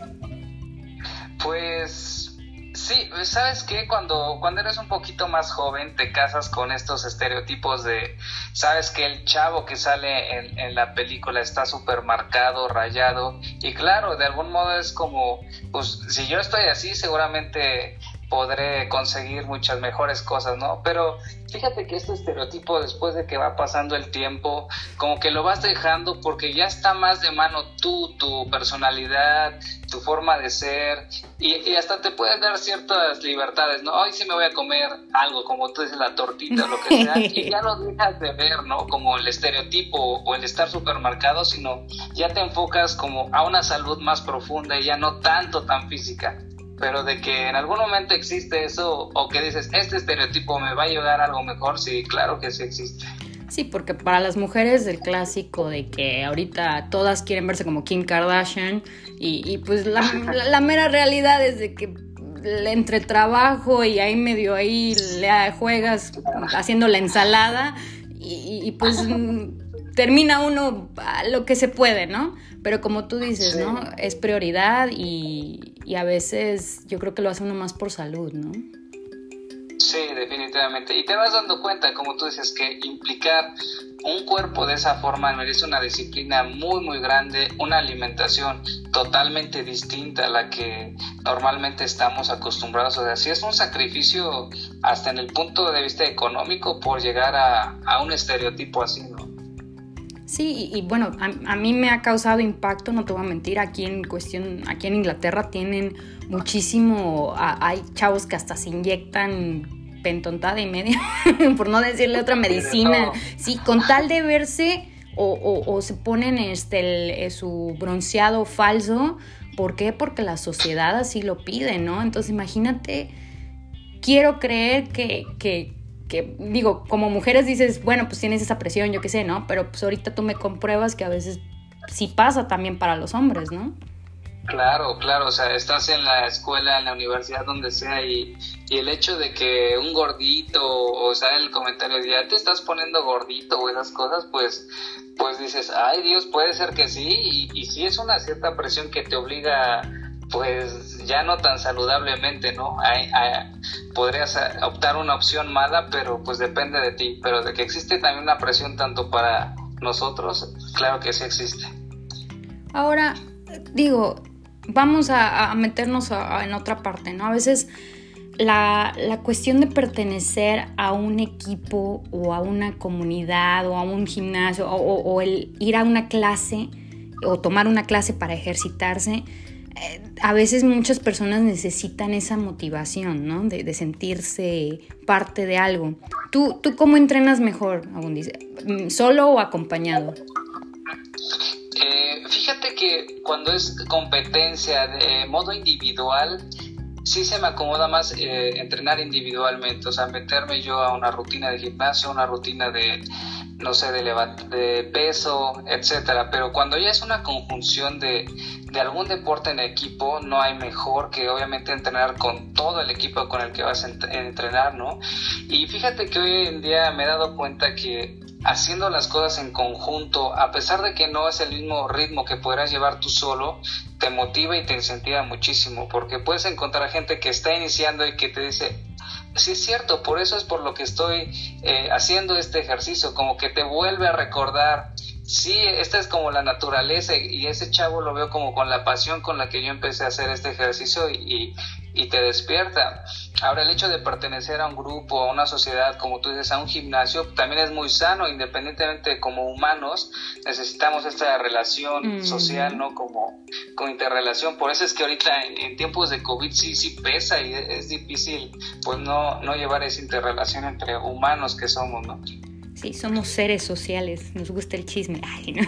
Sí, 2.92 3.10
sabes 3.24 3.64
que 3.64 3.88
cuando, 3.88 4.40
cuando 4.42 4.60
eres 4.60 4.78
un 4.78 4.90
poquito 4.90 5.30
más 5.30 5.54
joven 5.54 5.96
te 5.96 6.12
casas 6.12 6.50
con 6.50 6.74
estos 6.74 7.06
estereotipos 7.06 7.86
de, 7.86 8.18
sabes 8.52 8.92
que 8.92 9.06
el 9.06 9.24
chavo 9.24 9.64
que 9.64 9.78
sale 9.78 10.38
en, 10.38 10.60
en 10.60 10.76
la 10.76 10.94
película 10.94 11.40
está 11.40 11.66
súper 11.66 12.02
marcado, 12.02 12.68
rayado, 12.68 13.40
y 13.62 13.74
claro, 13.74 14.18
de 14.18 14.26
algún 14.26 14.52
modo 14.52 14.78
es 14.78 14.92
como, 14.92 15.40
pues 15.72 16.02
si 16.10 16.28
yo 16.28 16.42
estoy 16.42 16.66
así, 16.66 16.94
seguramente 16.94 17.98
podré 18.32 18.88
conseguir 18.88 19.46
muchas 19.46 19.82
mejores 19.82 20.22
cosas, 20.22 20.58
¿no? 20.58 20.82
Pero 20.86 21.18
fíjate 21.52 21.86
que 21.86 21.98
este 21.98 22.14
estereotipo 22.14 22.80
después 22.80 23.14
de 23.14 23.28
que 23.28 23.38
va 23.38 23.58
pasando 23.58 23.98
el 23.98 24.10
tiempo, 24.10 24.70
como 24.96 25.20
que 25.20 25.32
lo 25.32 25.44
vas 25.44 25.62
dejando 25.62 26.22
porque 26.22 26.54
ya 26.54 26.64
está 26.64 26.94
más 26.94 27.20
de 27.20 27.32
mano 27.32 27.66
tú, 27.82 28.16
tu 28.18 28.50
personalidad, 28.50 29.60
tu 29.92 30.00
forma 30.00 30.38
de 30.38 30.50
ser 30.50 31.10
y, 31.40 31.76
hasta 31.76 32.00
te 32.00 32.12
puedes 32.12 32.40
dar 32.40 32.58
ciertas 32.58 33.22
libertades, 33.22 33.84
¿no? 33.84 33.92
Hoy 33.92 34.14
sí 34.14 34.26
me 34.26 34.34
voy 34.34 34.46
a 34.46 34.54
comer 34.54 34.90
algo, 35.12 35.44
como 35.44 35.74
tú 35.74 35.82
dices, 35.82 35.98
la 35.98 36.16
tortita, 36.16 36.66
lo 36.68 36.80
que 36.88 37.04
sea, 37.04 37.18
y 37.18 37.50
ya 37.50 37.62
no 37.62 37.76
dejas 37.80 38.18
de 38.22 38.32
ver, 38.32 38.64
¿no? 38.64 38.88
Como 38.88 39.18
el 39.18 39.28
estereotipo 39.28 40.22
o 40.24 40.36
el 40.36 40.46
estar 40.46 40.70
supermercado, 40.70 41.44
sino 41.44 41.86
ya 42.14 42.30
te 42.30 42.40
enfocas 42.40 42.96
como 42.96 43.30
a 43.34 43.44
una 43.44 43.62
salud 43.62 44.00
más 44.00 44.22
profunda 44.22 44.80
y 44.80 44.86
ya 44.86 44.96
no 44.96 45.20
tanto 45.20 45.66
tan 45.66 45.90
física 45.90 46.38
pero 46.82 47.04
de 47.04 47.22
que 47.22 47.48
en 47.48 47.56
algún 47.56 47.78
momento 47.78 48.16
existe 48.16 48.66
eso 48.66 49.12
o 49.14 49.30
que 49.30 49.42
dices, 49.42 49.70
este 49.72 49.98
estereotipo 49.98 50.60
me 50.60 50.74
va 50.74 50.84
a 50.84 50.86
ayudar 50.88 51.22
a 51.22 51.26
algo 51.26 51.44
mejor, 51.44 51.80
sí, 51.80 52.04
claro 52.04 52.40
que 52.40 52.52
sí 52.52 52.64
existe. 52.64 53.06
Sí, 53.48 53.66
porque 53.66 53.94
para 53.94 54.20
las 54.20 54.38
mujeres 54.38 54.88
el 54.88 55.00
clásico 55.00 55.70
de 55.70 55.88
que 55.88 56.24
ahorita 56.24 56.88
todas 56.90 57.22
quieren 57.22 57.48
verse 57.48 57.64
como 57.64 57.84
Kim 57.84 58.04
Kardashian 58.04 58.82
y, 59.20 59.58
pues 59.60 59.86
la, 59.86 60.62
mera 60.62 60.88
realidad 60.88 61.46
es 61.46 61.60
de 61.60 61.76
que 61.76 61.94
entre 62.44 63.02
trabajo 63.02 63.84
y 63.84 64.00
ahí 64.00 64.16
medio 64.16 64.56
ahí 64.56 64.96
le 65.20 65.52
juegas 65.52 66.14
haciendo 66.56 66.88
la 66.88 66.98
ensalada 66.98 67.76
y, 68.18 68.72
pues 68.80 69.06
termina 69.96 70.42
uno 70.42 70.90
lo 71.30 71.46
que 71.46 71.56
se 71.56 71.68
puede, 71.68 72.08
¿no? 72.08 72.36
Pero 72.64 72.80
como 72.80 73.08
tú 73.08 73.20
dices, 73.20 73.58
¿no? 73.58 73.82
Es 73.98 74.16
prioridad 74.16 74.90
y, 74.92 75.71
y 75.92 75.96
a 75.96 76.06
veces 76.06 76.88
yo 76.88 77.00
creo 77.00 77.14
que 77.14 77.22
lo 77.22 77.30
hace 77.30 77.44
uno 77.44 77.54
más 77.54 77.74
por 77.74 77.92
salud, 77.92 78.32
¿no? 78.32 78.54
Sí, 79.78 80.00
definitivamente. 80.16 80.98
Y 80.98 81.04
te 81.04 81.18
vas 81.18 81.34
dando 81.34 81.62
cuenta, 81.62 81.94
como 81.94 82.16
tú 82.16 82.28
dices, 82.28 82.54
que 82.58 82.80
implicar 82.86 83.54
un 84.06 84.24
cuerpo 84.24 84.66
de 84.66 84.76
esa 84.76 85.02
forma 85.02 85.34
merece 85.34 85.66
una 85.66 85.82
disciplina 85.82 86.44
muy, 86.44 86.80
muy 86.80 87.02
grande, 87.02 87.50
una 87.60 87.80
alimentación 87.80 88.64
totalmente 88.94 89.66
distinta 89.66 90.28
a 90.28 90.30
la 90.30 90.50
que 90.50 90.96
normalmente 91.26 91.84
estamos 91.84 92.30
acostumbrados. 92.30 92.98
O 92.98 93.04
sea, 93.04 93.18
sí 93.18 93.30
es 93.30 93.44
un 93.44 93.52
sacrificio 93.52 94.50
hasta 94.84 95.10
en 95.10 95.18
el 95.18 95.28
punto 95.28 95.74
de 95.74 95.82
vista 95.82 96.06
económico 96.06 96.80
por 96.80 97.02
llegar 97.02 97.36
a, 97.36 97.82
a 97.86 98.02
un 98.02 98.14
estereotipo 98.14 98.82
así, 98.82 99.02
¿no? 99.10 99.31
Sí, 100.32 100.72
y, 100.74 100.82
bueno, 100.84 101.12
a, 101.20 101.56
mí 101.58 101.74
me 101.74 101.90
ha 101.90 102.02
causado 102.02 102.40
impacto, 102.40 102.94
no 102.94 103.04
te 103.04 103.12
voy 103.12 103.22
a 103.22 103.28
mentir, 103.28 103.60
aquí 103.60 103.84
en 103.84 104.06
cuestión, 104.06 104.64
aquí 104.66 104.88
en 104.88 104.96
Inglaterra 104.96 105.52
tienen 105.52 105.94
muchísimo, 106.30 107.34
hay 107.36 107.84
chavos 107.96 108.28
que 108.28 108.38
hasta 108.38 108.56
se 108.56 108.70
inyectan 108.70 110.00
pentontada 110.02 110.62
y 110.62 110.68
media, 110.68 111.02
por 111.58 111.68
no 111.68 111.82
decirle 111.82 112.18
otra 112.22 112.38
medicina, 112.38 113.12
sí, 113.36 113.58
con 113.58 113.86
tal 113.86 114.08
de 114.08 114.22
verse 114.22 114.88
o, 115.18 115.82
se 115.82 115.96
ponen 115.96 116.38
este, 116.38 117.26
eh, 117.26 117.30
su 117.30 117.76
bronceado 117.78 118.46
falso, 118.46 119.18
¿por 119.58 119.76
qué? 119.76 119.92
Porque 119.92 120.24
la 120.24 120.38
sociedad 120.38 120.96
así 120.96 121.22
lo 121.22 121.44
pide, 121.44 121.78
¿no? 121.78 122.02
Entonces 122.02 122.32
imagínate, 122.32 123.10
quiero 124.02 124.40
creer 124.40 124.88
que, 124.88 125.26
que 125.40 125.81
que 126.12 126.36
digo, 126.40 126.84
como 126.90 127.10
mujeres 127.10 127.46
dices, 127.46 127.82
bueno, 127.86 128.10
pues 128.10 128.20
tienes 128.20 128.42
esa 128.42 128.60
presión, 128.60 128.92
yo 128.92 129.00
qué 129.00 129.08
sé, 129.08 129.24
¿no? 129.24 129.48
Pero 129.48 129.72
pues 129.72 129.82
ahorita 129.82 130.14
tú 130.14 130.24
me 130.24 130.36
compruebas 130.36 130.98
que 130.98 131.06
a 131.06 131.10
veces 131.10 131.40
sí 131.88 132.08
pasa 132.08 132.50
también 132.50 132.78
para 132.78 132.98
los 132.98 133.14
hombres, 133.14 133.50
¿no? 133.50 133.74
Claro, 134.46 134.98
claro, 134.98 135.28
o 135.28 135.32
sea, 135.32 135.56
estás 135.56 135.88
en 135.88 136.04
la 136.04 136.26
escuela, 136.28 136.80
en 136.80 136.86
la 136.86 136.94
universidad, 136.94 137.46
donde 137.46 137.72
sea, 137.72 138.02
y, 138.02 138.36
el 138.70 138.90
hecho 138.90 139.18
de 139.18 139.34
que 139.34 139.78
un 139.78 139.94
gordito, 139.94 140.62
o 140.62 141.16
sea, 141.16 141.38
el 141.38 141.50
comentario 141.50 142.02
de 142.02 142.10
ya 142.10 142.28
te 142.28 142.36
estás 142.36 142.60
poniendo 142.60 143.06
gordito 143.06 143.58
o 143.58 143.70
esas 143.70 143.92
cosas, 143.92 144.28
pues, 144.32 144.68
pues 145.18 145.40
dices, 145.40 145.72
ay 145.72 146.02
Dios, 146.02 146.26
puede 146.26 146.54
ser 146.54 146.74
que 146.74 146.90
sí, 146.90 147.08
y, 147.08 147.50
y 147.54 147.66
sí 147.68 147.86
es 147.86 147.98
una 148.00 148.20
cierta 148.20 148.58
presión 148.58 148.92
que 148.92 149.04
te 149.04 149.16
obliga 149.16 149.82
pues 150.32 151.06
ya 151.06 151.24
no 151.24 151.38
tan 151.38 151.60
saludablemente, 151.60 152.54
¿no? 152.54 152.78
podrías 153.94 154.40
optar 154.64 154.96
una 154.96 155.16
opción 155.16 155.52
mala, 155.52 155.88
pero 155.92 156.24
pues 156.24 156.38
depende 156.38 156.80
de 156.80 156.94
ti. 156.94 157.20
Pero 157.22 157.44
de 157.44 157.54
que 157.54 157.62
existe 157.62 158.00
también 158.00 158.24
una 158.24 158.38
presión 158.38 158.78
tanto 158.78 159.10
para 159.10 159.56
nosotros, 159.82 160.54
claro 160.76 161.00
que 161.00 161.12
sí 161.12 161.24
existe. 161.24 161.66
Ahora, 162.74 163.16
digo, 163.74 164.24
vamos 164.68 165.10
a, 165.10 165.54
meternos 165.56 166.12
en 166.12 166.54
otra 166.54 166.82
parte, 166.82 167.14
¿no? 167.14 167.26
A 167.26 167.32
veces 167.32 167.68
la, 168.38 168.94
cuestión 169.24 169.60
de 169.60 169.68
pertenecer 169.68 170.68
a 170.78 170.94
un 170.94 171.20
equipo 171.20 172.04
o 172.12 172.34
a 172.34 172.40
una 172.40 172.78
comunidad 172.78 173.68
o 173.68 173.76
a 173.76 173.84
un 173.84 174.08
gimnasio 174.08 174.70
o 174.72 175.22
el 175.22 175.54
ir 175.60 175.76
a 175.76 175.84
una 175.84 176.08
clase 176.08 176.70
o 177.26 177.40
tomar 177.40 177.68
una 177.68 177.84
clase 177.84 178.14
para 178.14 178.34
ejercitarse, 178.34 179.24
a 180.22 180.34
veces 180.34 180.64
muchas 180.64 181.00
personas 181.00 181.42
necesitan 181.42 182.14
esa 182.14 182.38
motivación, 182.38 183.28
¿no? 183.28 183.44
De, 183.44 183.74
sentirse 183.74 184.80
parte 185.06 185.46
de 185.46 185.58
algo. 185.58 185.96
¿Tú, 186.32 186.60
¿Tú 186.62 186.76
cómo 186.76 186.98
entrenas 186.98 187.40
mejor, 187.40 187.88
Abundis? 187.96 188.32
Mm, 188.66 188.90
¿Solo 188.90 189.30
o 189.30 189.40
acompañado? 189.40 190.14
Eh, 191.76 192.24
fíjate 192.30 192.76
que 192.76 193.22
cuando 193.24 193.54
es 193.54 193.76
competencia 193.88 194.88
de 194.88 195.26
modo 195.28 195.54
individual, 195.54 196.48
sí 197.04 197.26
se 197.26 197.40
me 197.40 197.48
acomoda 197.48 197.88
más 197.88 198.14
eh, 198.18 198.60
entrenar 198.60 199.00
individualmente, 199.00 199.88
o 199.88 199.92
sea, 199.92 200.08
meterme 200.08 200.62
yo 200.62 200.80
a 200.80 200.94
una 200.96 201.12
rutina 201.12 201.50
de 201.50 201.60
gimnasio, 201.60 202.12
una 202.12 202.26
rutina 202.26 202.70
de, 202.70 203.02
no 203.62 203.74
sé, 203.74 203.92
de, 203.92 204.04
de 204.50 204.84
peso, 204.86 205.64
etcétera. 205.68 206.30
Pero 206.30 206.52
cuando 206.52 206.78
ya 206.78 206.90
es 206.90 207.02
una 207.02 207.24
conjunción 207.24 208.00
de, 208.00 208.26
de 208.72 208.80
algún 208.80 209.08
deporte 209.08 209.52
en 209.52 209.60
equipo, 209.60 210.20
no 210.22 210.42
hay 210.42 210.56
mejor 210.56 211.10
que 211.10 211.30
obviamente 211.30 211.72
entrenar 211.72 212.18
con 212.18 212.54
todo 212.54 212.82
el 212.82 212.90
equipo 212.90 213.28
con 213.28 213.42
el 213.42 213.52
que 213.52 213.64
vas 213.64 213.84
a 213.84 213.90
entrenar, 213.90 214.76
¿no? 214.76 215.00
Y 215.50 215.68
fíjate 215.68 216.08
que 216.08 216.20
hoy 216.20 216.48
en 216.48 216.62
día 216.62 216.92
me 216.92 217.04
he 217.04 217.08
dado 217.08 217.36
cuenta 217.36 217.76
que 217.76 218.20
haciendo 218.44 218.90
las 218.90 219.08
cosas 219.08 219.44
en 219.44 219.52
conjunto, 219.52 220.34
a 220.34 220.52
pesar 220.52 220.82
de 220.82 220.94
que 220.94 221.08
no 221.08 221.30
es 221.30 221.40
el 221.42 221.50
mismo 221.50 221.88
ritmo 221.88 222.26
que 222.26 222.38
podrás 222.38 222.72
llevar 222.72 223.00
tú 223.00 223.10
solo, 223.10 223.62
te 224.00 224.10
motiva 224.10 224.58
y 224.58 224.66
te 224.66 224.74
incentiva 224.74 225.24
muchísimo, 225.24 225.88
porque 225.88 226.20
puedes 226.20 226.46
encontrar 226.46 226.90
gente 226.90 227.20
que 227.20 227.30
está 227.30 227.54
iniciando 227.54 228.06
y 228.06 228.16
que 228.16 228.30
te 228.30 228.42
dice, 228.42 228.84
sí 229.36 229.52
es 229.52 229.64
cierto, 229.64 230.04
por 230.04 230.20
eso 230.20 230.38
es 230.38 230.44
por 230.44 230.62
lo 230.62 230.74
que 230.74 230.84
estoy 230.84 231.32
eh, 231.62 231.90
haciendo 231.92 232.38
este 232.38 232.60
ejercicio, 232.60 233.14
como 233.14 233.38
que 233.38 233.50
te 233.50 233.64
vuelve 233.64 234.08
a 234.08 234.12
recordar, 234.12 234.94
sí, 235.24 235.54
esta 235.54 236.00
es 236.00 236.08
como 236.08 236.32
la 236.32 236.44
naturaleza 236.44 237.16
y 237.16 237.48
ese 237.48 237.72
chavo 237.72 238.02
lo 238.02 238.14
veo 238.14 238.30
como 238.30 238.54
con 238.54 238.70
la 238.70 238.84
pasión 238.84 239.22
con 239.22 239.38
la 239.38 239.50
que 239.50 239.64
yo 239.64 239.70
empecé 239.70 240.04
a 240.04 240.08
hacer 240.08 240.30
este 240.30 240.50
ejercicio 240.52 241.10
y, 241.10 241.54
y 241.94 242.10
te 242.10 242.22
despierta. 242.22 243.04
Ahora, 243.42 243.64
el 243.64 243.70
hecho 243.72 243.90
de 243.90 244.00
pertenecer 244.00 244.62
a 244.62 244.68
un 244.68 244.76
grupo, 244.76 245.22
a 245.22 245.32
una 245.32 245.46
sociedad, 245.46 245.98
como 245.98 246.20
tú 246.22 246.30
dices, 246.30 246.52
a 246.52 246.60
un 246.60 246.68
gimnasio, 246.68 247.28
también 247.34 247.62
es 247.62 247.72
muy 247.72 247.90
sano, 247.90 248.28
independientemente 248.28 249.12
de 249.12 249.20
como 249.20 249.44
humanos, 249.52 250.12
necesitamos 250.46 251.06
esta 251.06 251.38
relación 251.38 252.20
mm. 252.20 252.24
social, 252.24 252.78
¿no? 252.78 252.94
Como 252.94 253.44
con 253.76 253.90
interrelación. 253.90 254.58
Por 254.58 254.72
eso 254.72 254.86
es 254.86 254.94
que 254.94 255.04
ahorita 255.04 255.32
en, 255.44 255.76
tiempos 255.76 256.10
de 256.10 256.22
COVID 256.22 256.52
sí, 256.52 256.76
sí 256.76 256.92
pesa 257.02 257.42
y 257.42 257.54
es, 257.54 257.90
difícil, 257.90 258.52
pues, 258.84 259.00
no, 259.00 259.42
no 259.42 259.56
llevar 259.56 259.84
esa 259.84 260.02
interrelación 260.02 260.66
entre 260.66 260.98
humanos 260.98 261.56
que 261.56 261.68
somos, 261.68 262.06
¿no? 262.06 262.22
Sí, 262.82 262.94
somos 262.94 263.28
seres 263.28 263.62
sociales, 263.62 264.34
nos 264.34 264.50
gusta 264.50 264.76
el 264.76 264.86
chisme. 264.86 265.22
Ay, 265.24 265.54
¿no? 265.54 265.62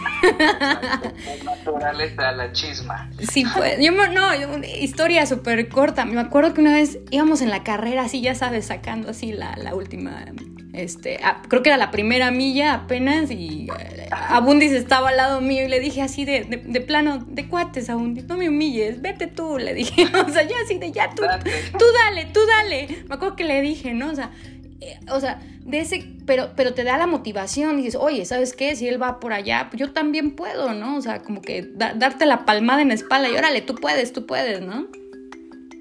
Naturaleza, 1.43 2.32
la 2.32 2.51
chisma. 2.51 3.12
Sí, 3.32 3.46
pues, 3.55 3.77
yo 3.79 3.91
no, 3.91 4.34
historia 4.65 5.27
súper 5.27 5.70
corta. 5.70 6.05
Me 6.05 6.20
acuerdo 6.20 6.55
que 6.55 6.62
una 6.62 6.74
vez 6.74 6.98
íbamos 7.12 7.41
en 7.41 7.51
la 7.51 7.63
carrera, 7.63 8.03
así, 8.05 8.22
ya 8.22 8.34
sabes, 8.34 8.65
sacando 8.65 9.12
así 9.12 9.32
la, 9.32 9.55
la 9.58 9.75
última, 9.75 10.25
este, 10.74 11.20
creo 11.50 11.62
que 11.62 11.70
era 11.70 11.77
la 11.77 11.91
primera 11.91 12.32
milla 12.32 12.74
apenas 12.74 13.29
y 13.29 13.67
eh, 13.77 14.10
Abundis 14.10 14.72
estaba 14.72 15.10
al 15.10 15.17
lado 15.17 15.39
mío 15.39 15.65
y 15.65 15.67
le 15.67 15.79
dije 15.79 16.01
así 16.01 16.25
de, 16.25 16.46
de, 16.46 16.82
plano, 16.82 17.24
de 17.27 17.48
cuates, 17.48 17.91
Abundis, 17.91 18.25
no 18.25 18.38
me 18.38 18.50
humilles, 18.50 19.00
vete 19.00 19.27
tú, 19.27 19.60
le 19.60 19.75
dije, 19.75 20.05
o 20.25 20.29
sea, 20.29 20.41
ya 20.41 20.55
así 20.65 20.79
de, 20.79 20.91
ya 20.91 21.12
tú, 21.12 21.22
tú 21.77 21.86
dale, 22.05 22.25
tú 22.34 22.39
dale. 22.48 23.03
Me 23.08 23.13
acuerdo 23.13 23.36
que 23.36 23.43
le 23.43 23.62
dije, 23.62 23.93
¿no? 23.93 24.10
O 24.10 24.15
sea, 24.15 24.32
o 25.09 25.19
sea, 25.19 25.41
de 25.59 25.79
ese, 25.79 26.15
pero, 26.25 26.51
pero 26.55 26.73
te 26.73 26.83
da 26.83 26.97
la 26.97 27.07
motivación 27.07 27.77
dices, 27.77 27.95
oye, 27.95 28.25
¿sabes 28.25 28.53
qué? 28.53 28.75
Si 28.75 28.87
él 28.87 29.01
va 29.01 29.19
por 29.19 29.33
allá, 29.33 29.69
yo 29.73 29.91
también 29.91 30.35
puedo, 30.35 30.73
¿no? 30.73 30.97
O 30.97 31.01
sea, 31.01 31.21
como 31.21 31.41
que 31.41 31.69
darte 31.73 32.25
la 32.25 32.45
palmada 32.45 32.81
en 32.81 32.89
la 32.89 32.93
espalda 32.93 33.29
y 33.29 33.35
órale, 33.35 33.61
tú 33.61 33.75
puedes, 33.75 34.13
tú 34.13 34.25
puedes, 34.25 34.61
¿no? 34.61 34.87